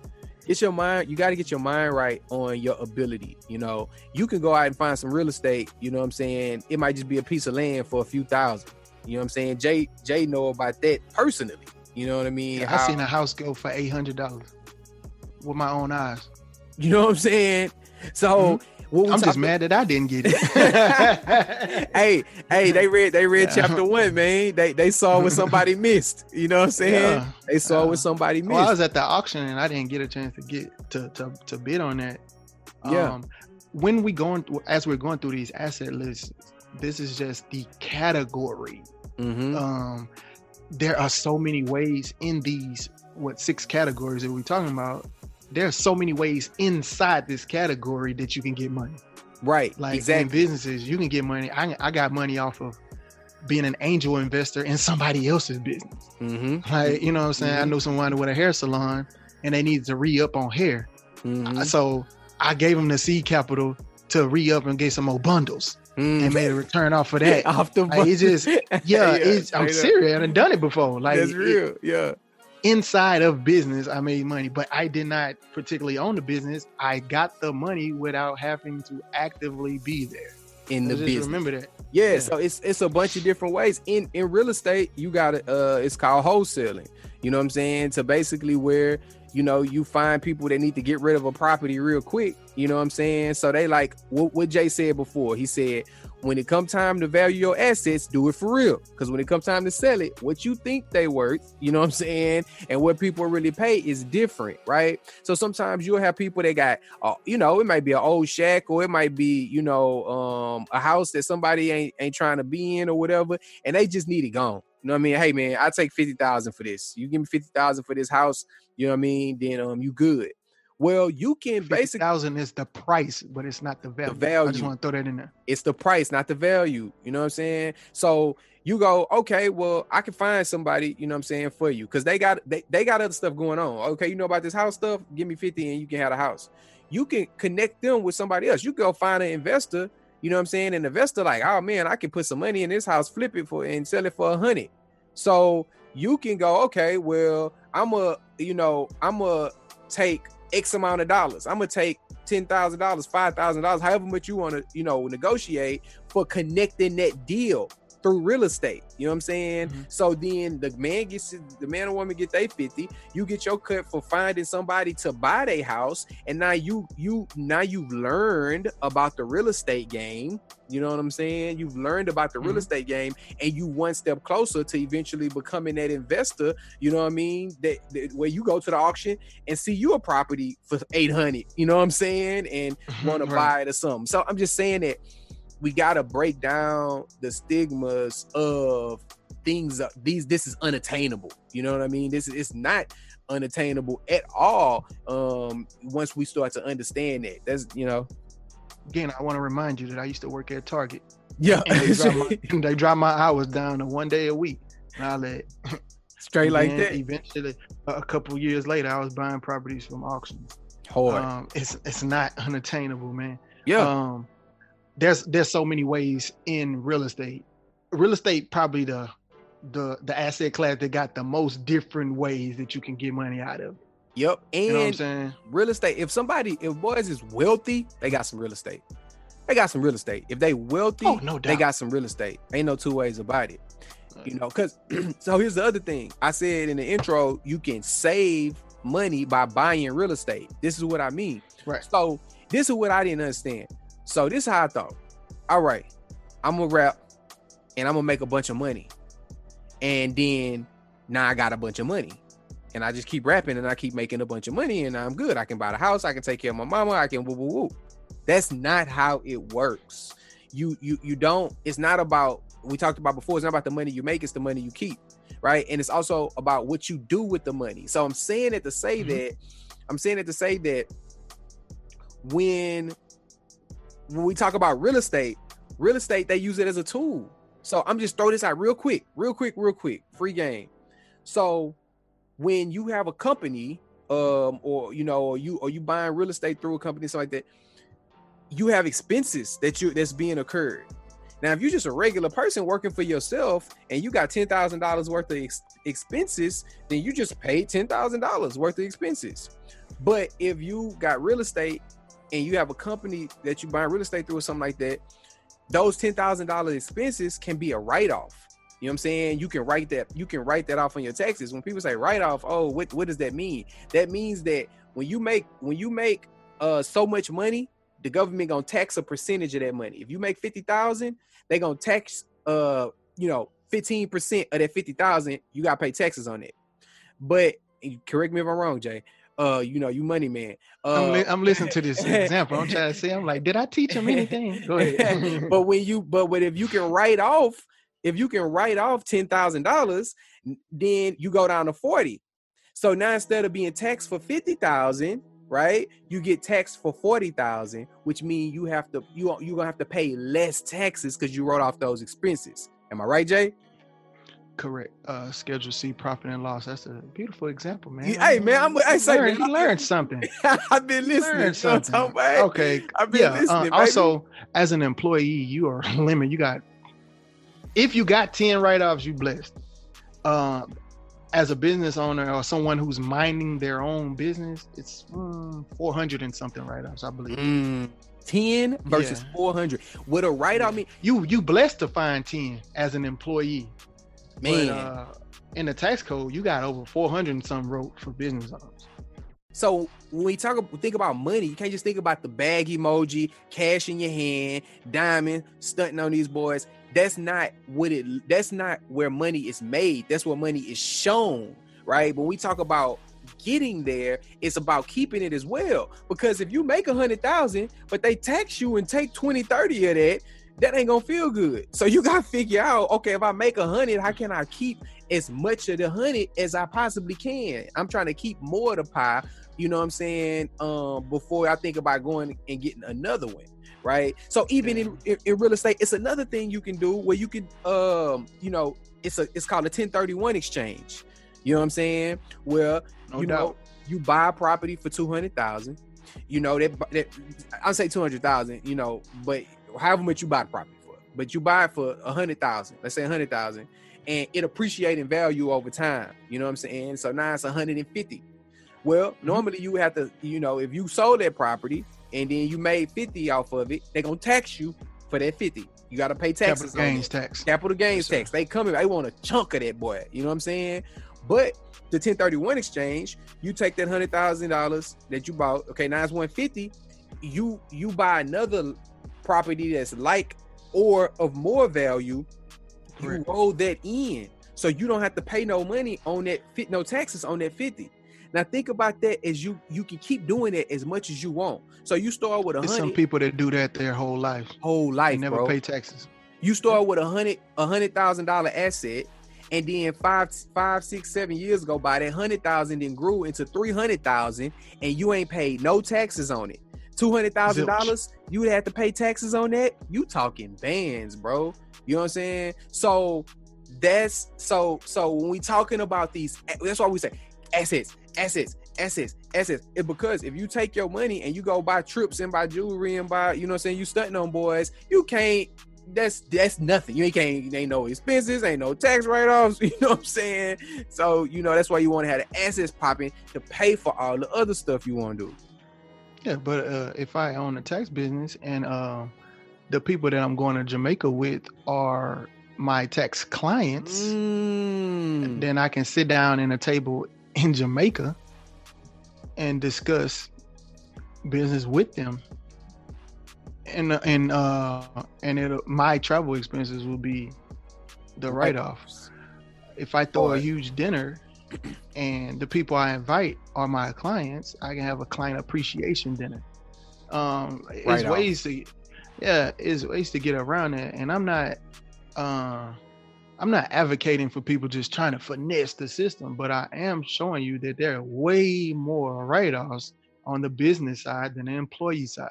[0.45, 3.36] Get your mind, you got to get your mind right on your ability.
[3.47, 6.11] You know, you can go out and find some real estate, you know what I'm
[6.11, 6.63] saying?
[6.70, 8.70] It might just be a piece of land for a few thousand.
[9.07, 9.57] You know what I'm saying?
[9.57, 11.66] Jay Jay know about that personally.
[11.95, 12.61] You know what I mean?
[12.61, 14.53] I How- seen a house go for eight hundred dollars
[15.43, 16.30] with my own eyes.
[16.78, 17.71] You know what I'm saying?
[18.13, 18.59] So
[18.89, 19.13] what we Mm-hmm.
[19.13, 20.36] I'm just mad that I didn't get it.
[21.95, 23.67] hey, hey, they read they read Yeah.
[23.67, 24.55] chapter one, man.
[24.55, 26.26] They they saw what somebody missed.
[26.32, 26.93] You know what I'm saying?
[27.19, 27.28] Yeah.
[27.47, 27.89] They saw Yeah.
[27.89, 28.51] what somebody missed.
[28.53, 31.09] Well, I was at the auction and I didn't get a chance to get to
[31.09, 32.19] to, to bid on that.
[32.89, 33.13] Yeah.
[33.13, 33.23] Um,
[33.71, 36.32] when we going as we're going through these asset lists,
[36.80, 38.84] this is just the category.
[39.17, 39.59] Mhm.
[39.59, 40.09] Um,
[40.71, 45.09] there are so many ways in these what six categories that we're talking about.
[45.56, 48.95] There are so many ways inside this category that you can get money.
[49.41, 49.78] right.
[49.80, 50.30] Like in exactly.
[50.41, 51.49] businesses, you can get money.
[51.51, 52.78] I I got money off of
[53.47, 56.10] being an angel investor in somebody else's business.
[56.20, 56.72] Mm-hmm.
[56.74, 57.53] Like, you know what I'm saying?
[57.53, 57.70] I Mhm.
[57.70, 59.08] know someone with a hair salon
[59.43, 60.88] and they needed to re up on hair.
[61.24, 61.62] Mm-hmm.
[61.64, 62.06] So
[62.39, 63.78] I gave them the seed capital
[64.10, 67.45] to re up and get some more bundles and made a return off of that.
[67.45, 68.47] off the Like, it's just-
[68.84, 70.20] Yeah, it's, I'm serious.
[70.20, 70.99] I've done it before.
[70.99, 71.76] Like That's it- real.
[71.82, 72.14] yeah.
[72.66, 76.66] Inside of business, I made money, but I did not particularly own the business.
[76.80, 80.34] I got the money without having to actively be there.
[80.70, 81.26] In the So just business.
[81.28, 81.68] remember that.
[81.91, 82.20] Yeah, Yeah.
[82.20, 83.82] so it's it's a bunch of different ways.
[83.86, 85.36] In in real estate, you got.
[85.47, 86.88] Uh, it's called wholesaling.
[87.22, 87.91] You know what I'm saying?
[87.91, 88.97] To basically where
[89.34, 92.36] you know you find people that need to get rid of a property real quick.
[92.55, 93.36] You know what I'm saying?
[93.36, 95.36] So they like what, what Jay said before.
[95.36, 95.84] He said
[96.22, 98.78] when it come time to value your assets, do it for real.
[98.78, 101.80] Because when it comes time to sell it, what you think they worth, you know
[101.80, 104.99] what I'm saying, and what people really pay is different, right?
[105.24, 108.28] So sometimes you'll have people that got, uh, you know, it might be an old
[108.28, 112.38] shack or it might be, you know, um, a house that somebody ain't ain't trying
[112.38, 114.61] to be in or whatever, and they just need it gone.
[114.82, 115.16] You know what I mean?
[115.16, 116.93] Hey man, I take fifty thousand for this.
[116.95, 118.45] You give me fifty thousand for this house.
[118.78, 119.38] You know what I mean?
[119.39, 120.30] Then um, you good.
[120.78, 124.13] Well, you can basically thousand is the price, but it's not the value.
[124.13, 124.49] The value.
[124.49, 125.32] I just want to throw that in there.
[125.47, 126.91] It's the price, not the value.
[127.03, 127.76] You know what I'm saying?
[127.93, 131.69] So you go, okay, well, I can find somebody, you know what I'm saying, for
[131.71, 131.88] you.
[131.88, 133.89] Cause they got they, they got other stuff going on.
[133.91, 136.17] Okay, you know about this house stuff, give me 50 and you can have a
[136.17, 136.49] house.
[136.89, 138.63] You can connect them with somebody else.
[138.63, 140.73] You go find an investor, you know what I'm saying?
[140.73, 143.47] An investor, like, oh man, I can put some money in this house, flip it
[143.47, 144.69] for and sell it for a hundred.
[145.13, 149.51] So you can go, okay, well, I'm a, you know, I'm a
[149.88, 150.23] take
[150.54, 151.48] X amount of dollars.
[151.48, 154.84] I'm gonna take ten thousand dollars, five thousand dollars, however much you want to, you
[154.84, 157.70] know, negotiate for connecting that deal
[158.06, 158.84] through real estate.
[158.99, 159.70] You know what I'm saying?
[159.70, 159.82] Mm-hmm.
[159.88, 163.58] So then the man gets the man or woman get their 50, you get your
[163.58, 168.70] cut for finding somebody to buy their house, and now you you now you've learned
[168.84, 170.39] about the real estate game.
[170.70, 171.58] You know what I'm saying?
[171.58, 172.49] You've learned about the mm-hmm.
[172.49, 176.53] real estate game, and you one step closer to eventually becoming that investor.
[176.80, 177.56] You know what I mean?
[177.62, 181.45] That, that where you go to the auction and see you a property for 800.
[181.56, 182.47] You know what I'm saying?
[182.49, 184.06] And want to buy it or something.
[184.06, 184.97] So I'm just saying that
[185.66, 189.03] we got to break down the stigmas of
[189.43, 191.32] things uh, these this is unattainable.
[191.53, 192.11] You know what i mean?
[192.11, 192.93] This is it's not
[193.30, 197.39] unattainable at all um once we start to understand that.
[197.45, 198.07] That's you know?
[198.89, 201.01] Again i want to remind you that i used to work at target.
[201.39, 201.63] Yeah.
[201.66, 204.59] And they, drop my, they drop my hours down to one day a week.
[204.97, 205.45] And i let
[206.20, 206.93] straight like that.
[206.93, 207.55] eventually
[207.88, 210.59] a couple years later i was buying properties from auctions
[210.89, 211.24] Hard.
[211.24, 213.39] Um, it's it's not unattainable man.
[213.66, 213.80] Yeah.
[213.80, 214.28] Um
[214.98, 217.46] there's there's so many ways in real estate.
[217.91, 219.10] Real estate probably the
[219.72, 223.41] the the asset class that got the most different ways that you can get money
[223.41, 223.76] out of.
[224.16, 224.39] Yep.
[224.54, 225.34] And you know what I'm saying?
[225.52, 225.98] Real estate.
[225.98, 228.82] If somebody, if boys is wealthy, they got some real estate.
[229.48, 230.26] They got some real estate.
[230.30, 231.43] If they wealthy, oh, no doubt.
[231.43, 232.39] they got some real estate.
[232.54, 233.60] Ain't no two ways about it.
[234.24, 234.80] You know, because
[235.20, 236.12] so here's the other thing.
[236.22, 240.50] I said in the intro, you can save money by buying real estate.
[240.62, 241.41] This is what I mean.
[241.66, 241.84] Right.
[241.84, 242.20] So
[242.50, 243.68] this is what I didn't understand.
[244.06, 244.95] So this is how I thought.
[245.49, 245.86] All right,
[246.43, 246.97] I'm gonna rap
[247.78, 248.88] and I'm gonna make a bunch of money.
[249.82, 250.66] And then
[251.08, 252.12] now I got a bunch of money.
[252.74, 255.16] And I just keep rapping and I keep making a bunch of money and I'm
[255.16, 255.38] good.
[255.38, 257.36] I can buy the house, I can take care of my mama, I can woo
[257.36, 257.70] woo woo.
[258.26, 260.14] That's not how it works.
[260.51, 263.72] You you you don't, it's not about we talked about before, it's not about the
[263.72, 264.97] money you make, it's the money you keep.
[265.41, 265.66] Right.
[265.70, 267.88] And it's also about what you do with the money.
[267.88, 269.10] So I'm saying it to say mm-hmm.
[269.10, 269.36] that
[269.89, 270.88] I'm saying it to say that
[272.24, 272.91] when
[274.08, 275.38] when we talk about real estate,
[275.78, 277.32] real estate, they use it as a tool.
[277.62, 280.70] So I'm just throw this out real quick, real quick, real quick, free game.
[281.24, 281.76] So
[282.38, 286.30] when you have a company, um, or you know, or you or you buying real
[286.30, 287.45] estate through a company, something like that,
[288.56, 290.86] you have expenses that you that's being occurred.
[291.41, 294.80] Now, if you're just a regular person working for yourself and you got ten thousand
[294.80, 299.49] dollars worth of ex- expenses, then you just paid ten thousand dollars worth of expenses.
[300.01, 301.82] But if you got real estate
[302.32, 304.99] and you have a company that you buy real estate through or something like that,
[305.69, 308.36] those ten thousand dollar expenses can be a write off.
[308.82, 309.39] You know what I'm saying?
[309.39, 310.07] You can write that.
[310.15, 311.53] You can write that off on your taxes.
[311.53, 313.65] When people say write off, oh, what what does that mean?
[313.91, 316.28] That means that when you make when you make
[316.59, 317.69] uh so much money,
[318.03, 319.97] the government gonna tax a percentage of that money.
[319.97, 321.17] If you make fifty thousand,
[321.47, 325.39] they gonna tax uh you know fifteen percent of that fifty thousand.
[325.53, 326.53] You gotta pay taxes on it.
[327.19, 327.55] But
[328.05, 329.03] correct me if I'm wrong, Jay
[329.38, 330.55] uh, you know, you money man.
[330.83, 332.59] Uh, I'm, li- I'm listening to this example.
[332.59, 334.63] I'm trying to say, I'm like, did I teach him anything?
[334.67, 335.49] Go ahead.
[335.49, 337.55] but when you, but but if you can write off,
[338.03, 340.15] if you can write off ten thousand dollars,
[340.71, 342.21] then you go down to forty.
[342.73, 347.31] So now instead of being taxed for fifty thousand, right, you get taxed for forty
[347.31, 351.36] thousand, which means you have to you you gonna have to pay less taxes because
[351.36, 352.69] you wrote off those expenses.
[352.91, 353.53] Am I right, Jay?
[354.58, 354.93] Correct.
[355.06, 356.66] Uh, Schedule C, profit and loss.
[356.66, 358.10] That's a beautiful example, man.
[358.10, 358.78] Yeah, hey, man, I'm.
[358.78, 360.24] I say, learned, you learned something.
[360.72, 361.53] I've been listening.
[361.53, 361.95] Something.
[361.95, 362.84] okay.
[362.95, 363.74] I've been yeah, listening.
[363.74, 366.32] Uh, also, as an employee, you are limited.
[366.32, 366.62] You got.
[367.76, 369.53] If you got ten write-offs, you blessed.
[370.24, 370.64] Uh,
[371.34, 376.34] as a business owner or someone who's minding their own business, it's mm, 400 and
[376.34, 377.38] something write-offs, I believe.
[377.38, 377.89] Mm.
[378.26, 379.34] 10 versus yeah.
[379.36, 380.78] 400 with a write-off yeah.
[380.78, 383.70] mean you you blessed to find 10 as an employee
[384.41, 385.05] Man, but, uh,
[385.55, 388.88] in the tax code, you got over 400 and some wrote for business owners.
[389.55, 393.31] So when we talk, think about money, you can't just think about the bag emoji,
[393.49, 396.67] cash in your hand, diamond, stunting on these boys.
[396.93, 398.27] That's not what it.
[398.27, 400.07] That's not where money is made.
[400.09, 401.55] That's where money is shown,
[401.86, 402.13] right?
[402.13, 402.99] When we talk about
[403.38, 405.89] getting there, it's about keeping it as well.
[406.09, 409.88] Because if you make a hundred thousand, but they tax you and take 20, 30
[409.88, 410.21] of that,
[410.60, 411.68] that ain't gonna feel good.
[411.76, 414.84] So you gotta figure out, okay, if I make a hundred, how can I keep
[415.12, 417.66] as much of the hundred as I possibly can?
[417.76, 419.24] I'm trying to keep more of the pie,
[419.58, 420.49] you know what I'm saying?
[420.60, 423.45] Um, before I think about going and getting another one.
[423.84, 424.16] Right.
[424.30, 427.28] So even in, in, in real estate, it's another thing you can do where you
[427.28, 431.03] can um, you know, it's a it's called a 1031 exchange.
[431.43, 432.20] You know what I'm saying?
[432.45, 432.82] Well,
[433.12, 433.39] no you doubt.
[433.39, 433.56] know,
[433.88, 435.80] you buy a property for two hundred thousand.
[436.28, 437.08] You know that, that
[437.64, 438.62] I'll say two hundred thousand.
[438.64, 439.43] You know, but
[439.78, 442.78] however much you buy the property for, but you buy it for a hundred thousand.
[442.82, 443.67] Let's say a hundred thousand,
[444.07, 446.13] and it appreciate in value over time.
[446.30, 446.97] You know what I'm saying?
[446.97, 448.23] So now it's a 150.
[448.84, 449.28] Well, mm-hmm.
[449.28, 452.91] normally you have to, you know, if you sold that property and then you made
[452.91, 454.76] 50 off of it, they're gonna tax you
[455.09, 455.67] for that 50.
[455.89, 456.71] You got to pay taxes.
[456.73, 457.43] Capital gains tax.
[457.43, 458.32] Capital gains yes, tax.
[458.32, 460.05] They come in, they want a chunk of that boy.
[460.11, 460.84] You know what I'm saying?
[461.28, 461.53] But
[461.91, 465.67] the 1031 exchange, you take that hundred thousand dollars that you bought.
[465.69, 466.71] Okay, now it's 150.
[467.21, 468.73] You you buy another
[469.26, 470.38] property that's like
[470.71, 472.26] or of more value.
[473.01, 476.69] You roll that in, so you don't have to pay no money on that fit,
[476.69, 477.91] no taxes on that 50.
[478.32, 481.32] Now think about that as you you can keep doing it as much as you
[481.32, 481.61] want.
[481.84, 482.73] So you start with a hundred.
[482.73, 484.47] Some people that do that their whole life.
[484.61, 485.47] Whole life, they never bro.
[485.47, 486.07] pay taxes.
[486.41, 489.07] You start with a hundred a hundred thousand dollar asset
[489.51, 493.45] and then five, five, six, seven years go by, that hundred thousand then grew into
[493.45, 494.51] three hundred thousand,
[494.82, 496.59] and you ain't paid no taxes on it.
[496.96, 499.74] Two hundred thousand dollars, you would have to pay taxes on that.
[499.89, 501.54] You talking bands, bro.
[501.86, 502.54] You know what I'm saying?
[502.72, 503.26] So
[503.82, 507.12] that's so so when we talking about these, that's why we say
[507.54, 509.68] assets, assets, assets, assets.
[509.76, 512.96] It because if you take your money and you go buy trips and buy jewelry
[512.96, 515.50] and buy, you know what I'm saying, you stunting on boys, you can't
[515.93, 516.96] that's that's nothing.
[516.96, 519.60] You ain't can't ain't no expenses, ain't no tax write-offs.
[519.62, 520.58] You know what I'm saying?
[520.89, 524.00] So you know that's why you want to have the assets popping to pay for
[524.00, 525.36] all the other stuff you want to do.
[526.26, 529.05] Yeah, but uh, if I own a tax business and uh,
[529.69, 535.39] the people that I'm going to Jamaica with are my tax clients, mm.
[535.39, 537.05] then I can sit down in a table
[537.36, 538.15] in Jamaica
[539.38, 540.30] and discuss
[541.30, 542.21] business with them
[543.67, 544.84] and and uh
[545.23, 547.32] and it my travel expenses will be
[548.17, 549.09] the write-offs.
[549.76, 551.19] If I throw a huge dinner
[551.96, 556.43] and the people I invite are my clients, I can have a client appreciation dinner.
[557.12, 558.64] Um it's ways to
[559.22, 560.93] yeah, it's ways to get around it.
[560.96, 561.58] And I'm not
[562.16, 562.74] uh
[563.38, 567.43] I'm not advocating for people just trying to finesse the system, but I am showing
[567.43, 569.93] you that there are way more write-offs
[570.26, 572.30] on the business side than the employee side.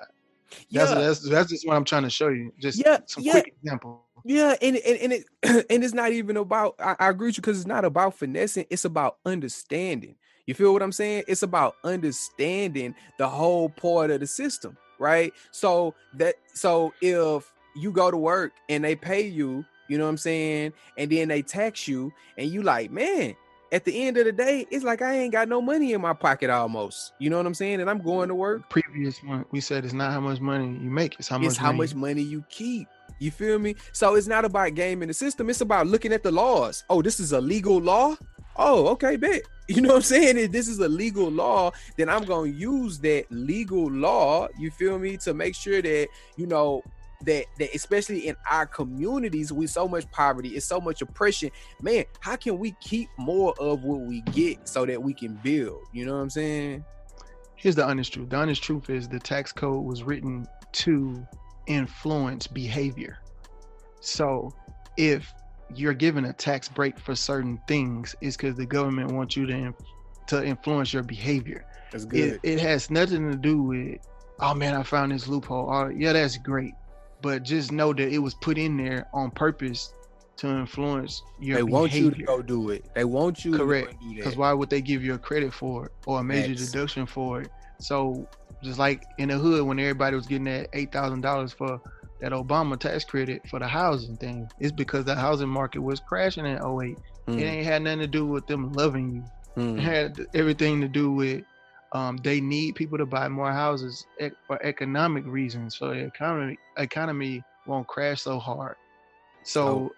[0.71, 2.53] That's, that's that's just what I'm trying to show you.
[2.61, 3.33] Just yeah, some yeah.
[3.33, 4.04] quick example.
[4.25, 5.27] Yeah, and and, and it
[5.71, 6.77] and it's not even about.
[6.79, 8.67] I, I agree with you because it's not about finessing.
[8.71, 10.17] It's about understanding.
[10.47, 11.25] You feel what I'm saying?
[11.29, 15.33] It's about understanding the whole part of the system, right?
[15.53, 20.11] So that so if you go to work and they pay you, you know what
[20.11, 23.37] I'm saying, and then they tax you, and you like, man,
[23.73, 26.13] at the end of the day, it's like I ain't got no money in my
[26.13, 27.13] pocket almost.
[27.19, 27.81] You know what I'm saying?
[27.81, 28.71] And I'm going to work.
[28.71, 31.57] Previous month, we said it's not how much money you make, it's how much it's
[31.57, 31.79] how money.
[31.79, 32.89] much money you keep.
[33.25, 33.75] You feel me?
[33.93, 36.85] So it's not about gaming the system, it's about looking at the laws.
[36.91, 38.17] Oh, this is a legal law.
[38.57, 39.43] Oh, okay, bet.
[39.67, 40.37] You know what I'm saying?
[40.37, 44.99] If this is a legal law, then I'm gonna use that legal law, you feel
[44.99, 46.83] me, to make sure that you know
[47.23, 51.49] that that especially in our communities with so much poverty it's so much oppression
[51.81, 55.81] man how can we keep more of what we get so that we can build
[55.93, 56.85] you know what i'm saying
[57.57, 61.27] here's the honest truth the honest truth is the tax code was written to
[61.67, 63.19] influence behavior
[64.01, 64.53] so
[64.97, 65.33] if
[65.75, 69.75] you're given a tax break for certain things it's because the government wants you to
[70.27, 73.99] to influence your behavior that's good it, it has nothing to do with
[74.41, 76.75] oh man i found this loophole oh, yeah that's great
[77.25, 79.95] but just know that it was put in there on purpose
[80.37, 81.57] to influence your.
[81.57, 81.79] They behavior.
[81.81, 82.85] want you to go do it.
[82.95, 86.21] They want you correct because why would they give you a credit for it or
[86.21, 86.71] a major That's...
[86.71, 87.51] deduction for it?
[87.81, 88.29] So
[88.65, 91.81] just like in the hood when everybody was getting that eight thousand dollars for
[92.21, 96.47] that Obama tax credit for the housing thing, it's because the housing market was crashing
[96.47, 96.61] in 08.
[96.63, 96.89] Mm.
[96.89, 97.39] It hmm.
[97.39, 99.63] ain't had nothing to do with them loving you.
[99.63, 99.79] Mm.
[99.79, 101.45] It had everything to do with
[101.93, 104.07] um, they need people to buy more houses
[104.47, 108.77] for economic reasons, so the economy economy won't crash so hard.
[109.45, 109.93] So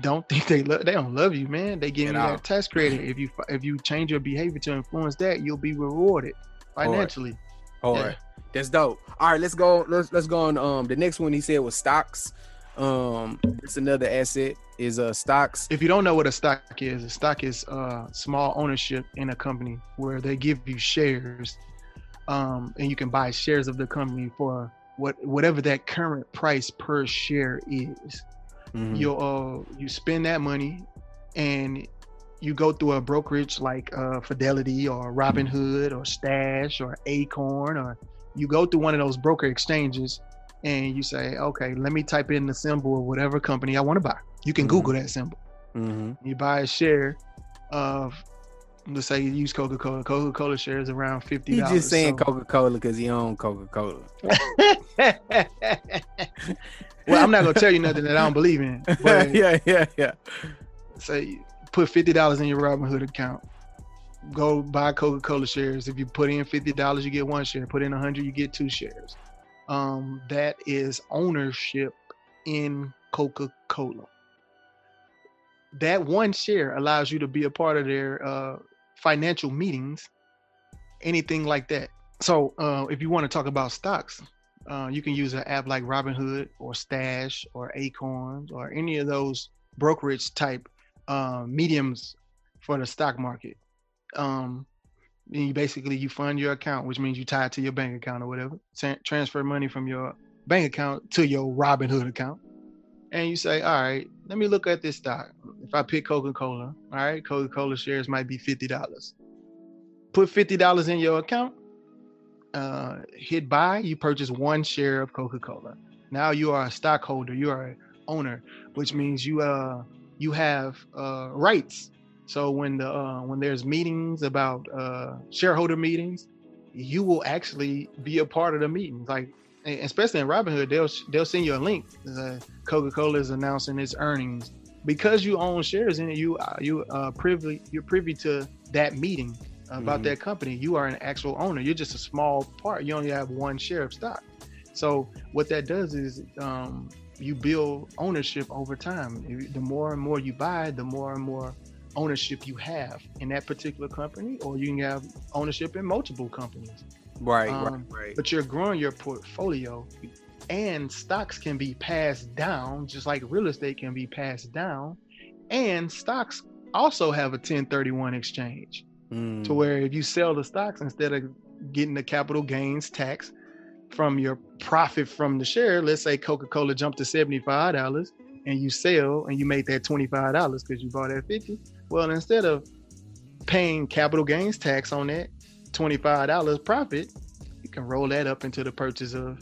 [0.00, 1.78] don't think they love they don't love you, man.
[1.78, 3.00] They give you that tax credit.
[3.00, 6.32] If you if you change your behavior to influence that, you'll be rewarded
[6.74, 7.36] financially.
[7.82, 8.16] Hard.
[8.52, 8.98] That's dope.
[9.20, 9.84] All right, let's go.
[9.88, 10.56] Let's let's go on.
[10.56, 12.32] Um, the next one he said was stocks.
[12.76, 15.66] Um, it's another asset is uh stocks.
[15.70, 19.30] If you don't know what a stock is, a stock is uh small ownership in
[19.30, 21.56] a company where they give you shares,
[22.28, 26.70] um, and you can buy shares of the company for what whatever that current price
[26.70, 28.22] per share is.
[28.74, 28.96] Mhm.
[28.98, 30.84] you uh you spend that money
[31.36, 31.86] and
[32.46, 37.96] you go through a brokerage like uh Fidelity or Robinhood or Stash or Acorn or
[38.36, 40.20] you go through one of those broker exchanges
[40.62, 43.96] and you say, okay, let me type in the symbol of whatever company I want
[43.96, 44.16] to buy.
[44.44, 44.74] You can Mhm.
[44.74, 45.38] Google that symbol.
[45.74, 46.16] Mhm.
[46.22, 47.16] You buy a share
[47.72, 48.14] of
[48.88, 50.04] let's say you use Coca-Cola.
[50.04, 51.78] Coca-Cola shares around fifty He dollars.
[51.78, 53.96] just saying Coca Cola because he own Coca Cola.
[57.08, 58.84] well, I'm not gonna tell you nothing that I don't believe in.
[59.02, 60.12] But yeah, yeah, yeah.
[60.98, 61.40] say
[61.76, 63.46] put fifty dollars in your Robinhood account.
[64.32, 65.88] Go buy Coca-Cola shares.
[65.88, 67.66] If you put in fifty dollars, you get one share.
[67.66, 69.14] Put in a hundred, you get two shares.
[69.68, 71.92] Um, that is ownership
[72.46, 74.06] in Coca-Cola.
[75.78, 78.56] That one share allows you to be a part of their uh,
[78.94, 80.08] financial meetings,
[81.02, 81.90] anything like that.
[82.22, 84.22] So, uh, if you want to talk about stocks,
[84.66, 89.06] uh, you can use an app like Robinhood or Stash or Acorns or any of
[89.06, 90.66] those brokerage type
[91.08, 92.16] uh, mediums
[92.60, 93.56] for the stock market.
[94.14, 94.66] Um,
[95.32, 97.96] and you basically you fund your account, which means you tie it to your bank
[97.96, 98.58] account or whatever.
[98.76, 100.14] Tra- transfer money from your
[100.46, 102.40] bank account to your Robinhood account,
[103.12, 105.32] and you say, "All right, let me look at this stock.
[105.62, 109.14] If I pick Coca Cola, all right, Coca Cola shares might be fifty dollars.
[110.12, 111.54] Put fifty dollars in your account.
[112.54, 113.78] Uh, hit buy.
[113.78, 115.76] You purchase one share of Coca Cola.
[116.10, 117.34] Now you are a stockholder.
[117.34, 117.76] You are an
[118.06, 118.42] owner,
[118.74, 119.82] which means you uh
[120.18, 121.90] you have uh rights.
[122.26, 126.26] So when the uh, when there's meetings about uh, shareholder meetings,
[126.72, 129.08] you will actually be a part of the meetings.
[129.08, 129.28] Like
[129.66, 131.86] especially in Robinhood, they'll they'll send you a link.
[132.18, 132.38] Uh,
[132.68, 134.50] Coca-Cola is announcing its earnings
[134.84, 136.16] because you own shares in it.
[136.18, 139.38] You uh, you uh, privy you're privy to that meeting
[139.70, 140.04] about Mhm.
[140.04, 140.56] that company.
[140.56, 141.60] You are an actual owner.
[141.60, 142.84] You're just a small part.
[142.84, 144.22] You only have one share of stock.
[144.74, 146.88] So what that does is um,
[147.18, 149.24] you build ownership over time.
[149.52, 151.54] The more and more you buy, the more and more
[151.96, 155.02] ownership you have in that particular company, or you can have
[155.32, 156.84] ownership in multiple companies.
[157.20, 158.16] Right, Um, right, right.
[158.16, 159.86] But you're growing your portfolio,
[160.50, 164.96] and stocks can be passed down, just like real estate can be passed down.
[165.50, 166.42] And stocks
[166.74, 169.44] also have a 1031 exchange Mm.
[169.44, 171.22] to where if you sell the stocks instead of
[171.72, 173.32] getting the capital gains tax
[173.90, 178.10] from your profit from the share, let's say Coca-Cola jumped to $75
[178.46, 181.58] and you sell and you make that $25 because you bought at 50.
[181.90, 182.66] Well, instead of
[183.46, 185.28] paying capital gains tax on that
[185.72, 187.12] $25 profit,
[187.62, 189.38] you can roll that up into the purchase of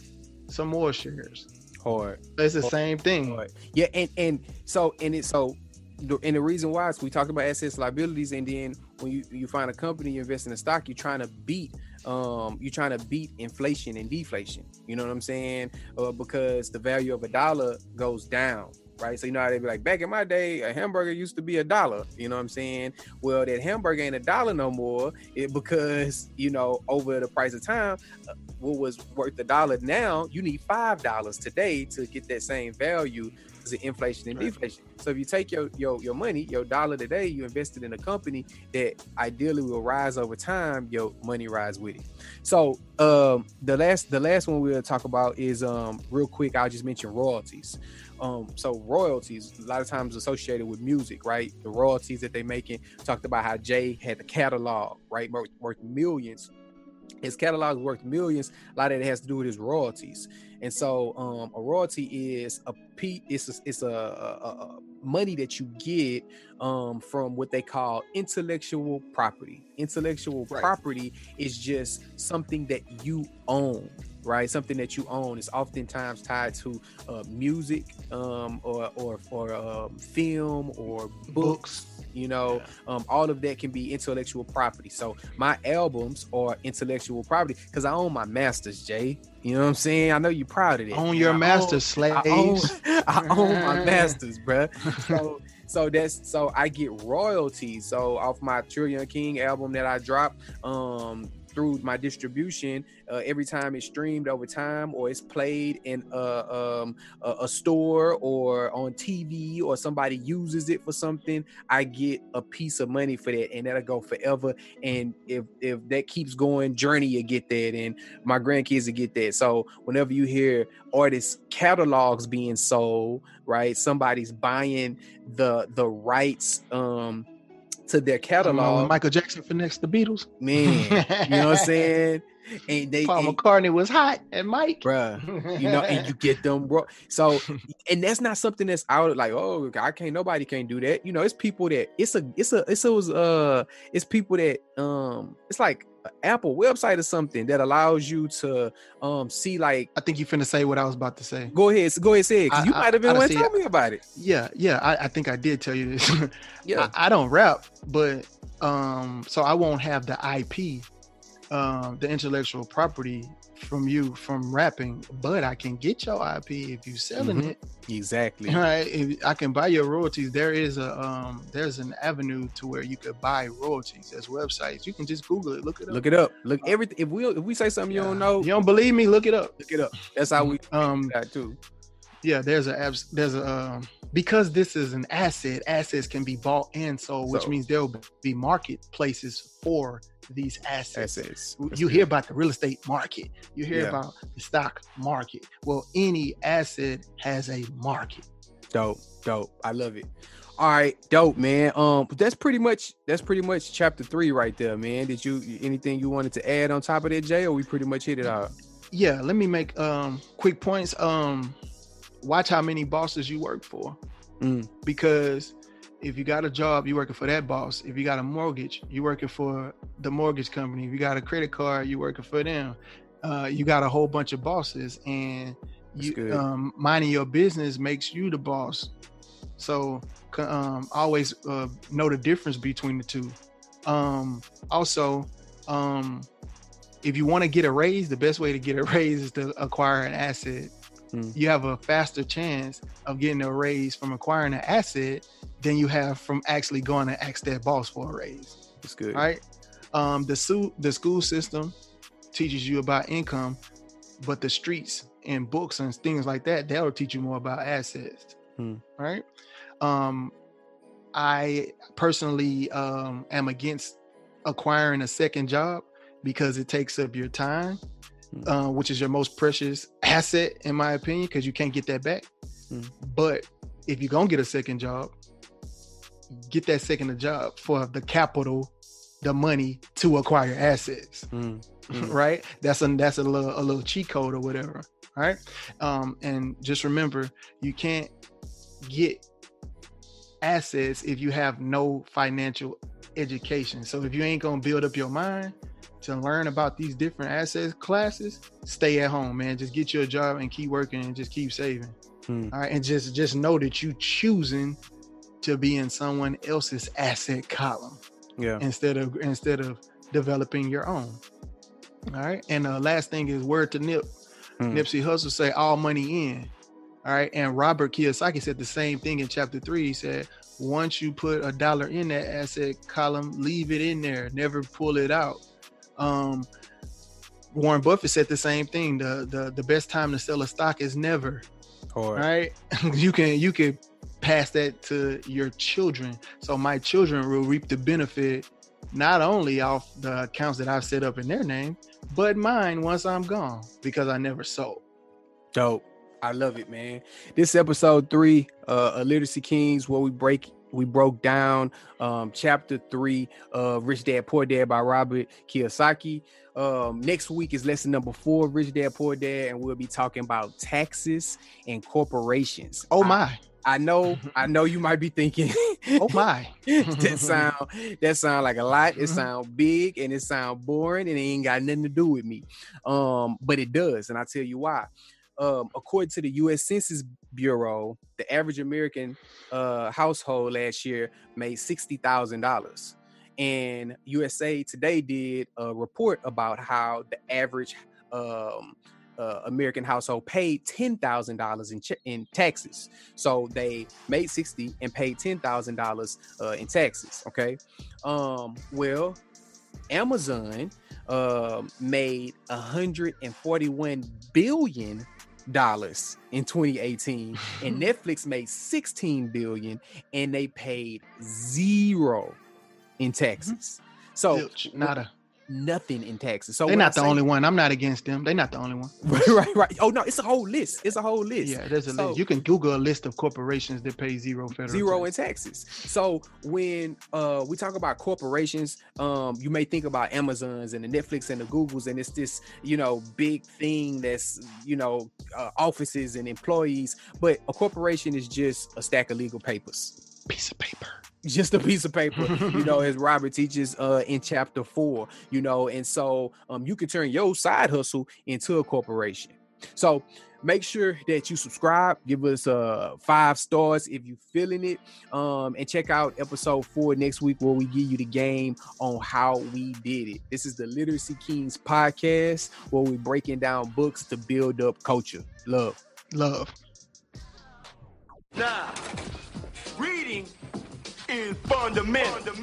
[0.49, 1.49] some more shares.
[1.83, 2.21] hard.
[2.39, 3.35] It's the same thing.
[3.35, 3.53] Hard.
[3.75, 5.55] Yeah, and and so and it so
[5.99, 9.23] the- and the reason why is we talk about assets liabilities and then when you
[9.31, 11.75] you find a company you invest in a stock you're trying to beat
[12.07, 15.71] um you're trying to beat inflation and deflation you know what i'm saying?
[15.99, 19.19] Uh, because the value of a dollar goes down right?
[19.19, 21.43] So you know how they be like back in my day a hamburger used to
[21.43, 22.93] be a dollar you know what i'm saying?
[23.23, 27.55] Well that hamburger ain't a dollar no more it because you know over the price
[27.55, 27.97] of time
[28.29, 32.43] uh, what was worth a dollar now you need five dollars today to get that
[32.43, 33.31] same value
[33.73, 34.85] of inflation and deflation.
[34.99, 37.93] So if you take your your your money, your dollar today, you invest it in
[37.93, 42.03] a company that ideally will rise over time, your money rise with it.
[42.43, 46.69] So um the last the last one we'll talk about is um real quick, I'll
[46.69, 47.79] just mention royalties.
[48.21, 51.53] Um so royalties a lot of times associated with music, right?
[51.63, 55.31] The royalties that they making talked about how Jay had the catalog, right?
[55.31, 56.51] Worth, worth millions.
[57.23, 58.53] His catalog is worth millions.
[58.77, 60.29] A lot of it has to do with his royalties.
[60.61, 62.05] And so um, a royalty
[62.43, 66.25] is a p it's a, it's a, a, a money that you get
[66.61, 69.63] um, from what they call intellectual property.
[69.77, 70.61] Intellectual Right.
[70.63, 73.91] property is just something that you own,
[74.25, 74.49] right?
[74.49, 79.97] Something that you own is oftentimes tied to uh, music um, or or or um,
[79.99, 81.87] film or books.
[82.13, 84.89] You know, um, all of that can be intellectual property.
[84.89, 89.19] So my albums are intellectual property because I own my masters, Jay.
[89.43, 90.13] You know what I'm saying?
[90.13, 90.97] I know you're proud of that.
[90.97, 92.81] Own your I master I own, slaves.
[92.87, 94.73] I own my masters, bruh.
[95.07, 97.85] So, so that's so I get royalties.
[97.85, 103.45] So off my Trillion King album that I dropped, um, through my distribution, uh, every
[103.45, 108.93] time it's streamed over time or it's played in a, um, a, store or on
[108.95, 113.53] TV or somebody uses it for something, I get a piece of money for that,
[113.55, 114.55] and that'll go forever.
[114.83, 117.95] And if if that keeps going, Journey will get that, and
[118.25, 119.35] my grandkids will get that.
[119.35, 123.77] So whenever you hear artists catalogs being sold, right?
[123.77, 124.99] Somebody's buying
[125.37, 127.27] the the rights um
[127.89, 128.89] to their catalog.
[128.89, 130.27] Michael Jackson for next the Beatles.
[130.41, 130.73] Man,
[131.25, 132.23] you know what I'm saying?
[132.69, 134.81] And they Paul and, McCartney was hot and Mike.
[134.81, 135.21] bruh,
[135.61, 136.87] you know, and you get them, bro.
[137.09, 137.41] So,
[137.91, 141.05] and that's not something that's out like, oh, I can't, nobody can't do that.
[141.05, 144.59] You know, it's people that it's a, it's a, it's a, uh, it's people that,
[144.81, 149.91] um, it's like an Apple website or something that allows you to, um, see like,
[149.97, 151.51] I think you finna say what I was about to say.
[151.55, 152.53] go ahead, go ahead, say it.
[152.53, 154.07] I- you might have been one tell me about it.
[154.17, 154.79] Yeah, yeah.
[154.83, 156.11] I, I think I did tell you this.
[156.65, 158.27] Yeah, I, I don't rap, but
[158.61, 160.83] um, so I won't have the IP,
[161.55, 163.29] um, the intellectual property
[163.69, 167.51] from you from rapping, but I can get your IP if you selling Mhm.
[167.53, 167.59] it.
[167.89, 168.51] exactly.
[168.53, 170.33] All right, if I can buy your royalties.
[170.33, 174.11] There is a um, there's an avenue to where you could buy royalties.
[174.11, 174.85] There's websites.
[174.87, 175.95] You can just Google it, look it up.
[175.95, 176.33] Look it up.
[176.45, 176.97] Look everything.
[176.99, 179.07] If we if we say something you don't know, You don't believe me?
[179.07, 179.53] Look it up.
[179.59, 179.93] look it up.
[180.17, 181.57] That's how we Um, got too.
[182.25, 185.63] Yeah, there's a abs- there's a um, because this is an asset.
[185.67, 190.01] Assets can be bought and sold, which So- means there will be marketplaces for
[190.31, 191.19] these assets.
[191.19, 191.57] Assets.
[191.77, 193.29] You hear about the real estate market.
[193.55, 193.89] You hear Yeah.
[193.91, 195.47] about the stock market.
[195.65, 198.25] Well, any asset has a market.
[198.73, 199.51] Dope, dope.
[199.63, 200.07] I love it.
[200.59, 201.73] All right, dope, man.
[201.75, 205.07] Um, but that's pretty much that's pretty much chapter three right there, man.
[205.07, 207.85] Did you anything you wanted to add on top of that, Jay, or we pretty
[207.85, 208.49] much hit it all?
[208.93, 210.95] Yeah, let me make um quick points.
[211.01, 211.55] Um,
[212.25, 213.97] watch how many bosses you work for,
[214.41, 214.69] Mm.
[214.85, 215.55] because
[216.01, 217.83] if you got a job, you're working for that boss.
[217.87, 220.85] If you got a mortgage, you're working for the mortgage company.
[220.87, 222.77] If you got a credit card, you're working for them.
[223.23, 225.57] Uh, you got a whole bunch of bosses, and
[225.95, 228.91] you um, minding your business makes you the boss.
[229.57, 230.03] So
[230.37, 233.31] um, always uh, know the difference between the two.
[233.87, 235.27] Um, also,
[235.69, 236.23] um,
[237.03, 239.33] if you want to get a raise, the best way to get a raise is
[239.33, 240.69] to acquire an asset.
[241.15, 241.31] Hmm.
[241.35, 245.27] You have a faster chance of getting a raise from acquiring an asset
[245.61, 248.73] than you have from actually going to ask that boss for a raise.
[248.83, 249.15] That's good.
[249.15, 249.41] Right?
[249.93, 251.73] Um, the su- the school system
[252.33, 253.57] teaches you about income,
[254.27, 258.35] but the streets and books and things like that that'll teach you more about assets.
[258.99, 259.25] All right.
[259.81, 260.33] Um,
[261.15, 263.99] I personally um, am against
[264.45, 265.85] acquiring a second job
[266.25, 267.79] because it takes up your time.
[268.47, 272.03] Uh, which is your most precious asset, in my opinion, because you can't get that
[272.03, 272.25] back.
[272.69, 272.81] Hmm.
[273.15, 273.47] But
[273.87, 275.11] if you're gonna get a second job,
[276.51, 278.73] get that second job for the capital,
[279.23, 282.13] the money to acquire assets Mm, Mm.
[282.13, 282.45] right?
[282.63, 284.83] That's a that's a little a little cheat code or whatever,
[285.17, 285.37] right?
[285.81, 287.31] Um, and just remember,
[287.61, 288.09] you can't
[288.89, 289.27] get
[290.43, 292.79] assets if you have no financial
[293.17, 293.85] education.
[293.85, 295.53] So if you ain't gonna build up your mind
[296.05, 299.57] to learn about these different asset classes, stay at home, man.
[299.59, 301.95] Just get you a job and keep working and just keep saving.
[302.27, 302.53] mm.
[302.53, 304.77] All right, and just just know that you choosing
[305.43, 307.99] to be in someone else's asset column
[308.39, 308.59] Yeah.
[308.63, 309.79] instead of instead of
[310.13, 311.13] developing your own.
[312.15, 312.45] All right.
[312.49, 314.05] And the last thing is word to Nip.
[314.61, 314.73] Mm.
[314.75, 316.49] Nipsey Hussle say all money in.
[317.05, 317.31] All right.
[317.35, 319.87] And Robert Kiyosaki said the same thing in chapter three.
[319.87, 320.29] He said,
[320.61, 324.31] once you put a dollar in that asset column, leave it in there.
[324.33, 325.37] Never pull it out.
[325.99, 326.45] Um
[327.55, 328.99] Warren Buffett said the same thing.
[328.99, 331.43] The the the best time to sell a stock is never
[331.93, 332.19] Hard.
[332.21, 332.53] right
[332.95, 333.79] you can you can
[334.21, 338.49] pass that to your children so my children will reap the benefit
[338.93, 341.77] not only off the accounts that i've set up in their name
[342.17, 344.81] but mine once i'm gone because i never sold
[345.53, 345.85] Dope.
[346.21, 347.03] I love it, man.
[347.37, 351.71] This episode three, uh, of Literacy Kings, where we break we broke down
[352.01, 356.23] um chapter three of Rich Dad Poor Dad by Robert Kiyosaki.
[356.57, 360.23] Um, next week is lesson number four, Rich Dad Poor Dad, and we'll be talking
[360.25, 362.87] about taxes and corporations.
[362.91, 365.51] oh my I, know, I know you might be thinking,
[365.93, 368.97] oh my that sound that sound like a lot.
[368.97, 369.09] It Mhm.
[369.09, 372.43] sound big and it sound boring and it ain't got nothing to do with me.
[372.85, 374.85] Um, but it does, and I'll tell you why.
[375.39, 376.63] Um, according to the U.S.
[376.63, 377.03] Census
[377.35, 379.17] Bureau, the average American
[379.51, 382.97] uh, household last year made sixty thousand dollars,
[383.39, 387.75] and USA Today did a report about how the average
[388.13, 388.75] um,
[389.19, 392.89] uh, American household paid ten thousand dollars in ch- in taxes.
[393.17, 396.19] So they made sixty and paid ten thousand uh, dollars
[396.59, 397.25] in taxes.
[397.27, 397.57] Okay,
[398.05, 399.17] um, well,
[399.91, 400.71] Amazon
[401.09, 405.07] uh, made 141 billion
[405.51, 409.81] dollars in 2018 and Netflix made 16 billion
[410.13, 412.35] and they paid zero
[412.99, 413.25] in mm-hmm.
[413.25, 413.81] taxes.
[414.15, 415.11] So Zilch, nada.
[415.49, 416.57] Nothing in taxes.
[416.57, 417.45] So They're when I not the say- only one.
[417.45, 418.25] I'm not against them.
[418.25, 418.91] They're not the only one.
[419.05, 419.77] right, right, right.
[419.81, 420.81] Oh no, it's a whole list.
[420.85, 421.53] It's a whole list.
[421.53, 422.19] Yeah, there's a So- list.
[422.19, 425.19] You can Google a list of corporations that pay zero federal zero tax.
[425.19, 425.67] in taxes.
[425.69, 430.89] So when uh we talk about corporations, um, you may think about Amazons and the
[430.89, 435.51] Netflix and the Googles, and it's this you know big thing that's you know uh,
[435.57, 436.97] offices and employees.
[437.21, 440.23] But a corporation is just a stack of legal papers.
[440.29, 440.89] piece of paper.
[441.25, 442.23] Just a piece of paper
[442.57, 446.77] you know as robert teaches uh in chapter four you know and so um you
[446.77, 449.33] can turn your side hustle into a corporation.
[449.75, 450.03] So
[450.43, 454.79] make sure that you subscribe give us uh five stars if you feeling it
[455.13, 459.01] um and check out episode four next week where we give you the game on
[459.01, 460.21] how we did it.
[460.31, 465.25] This is the literacy kings podcast where we're breaking down books to build up culture.
[465.47, 465.83] Love.
[466.13, 466.53] Love.
[468.37, 468.75] Now,
[469.79, 470.27] reading
[471.15, 472.35] is fundamental.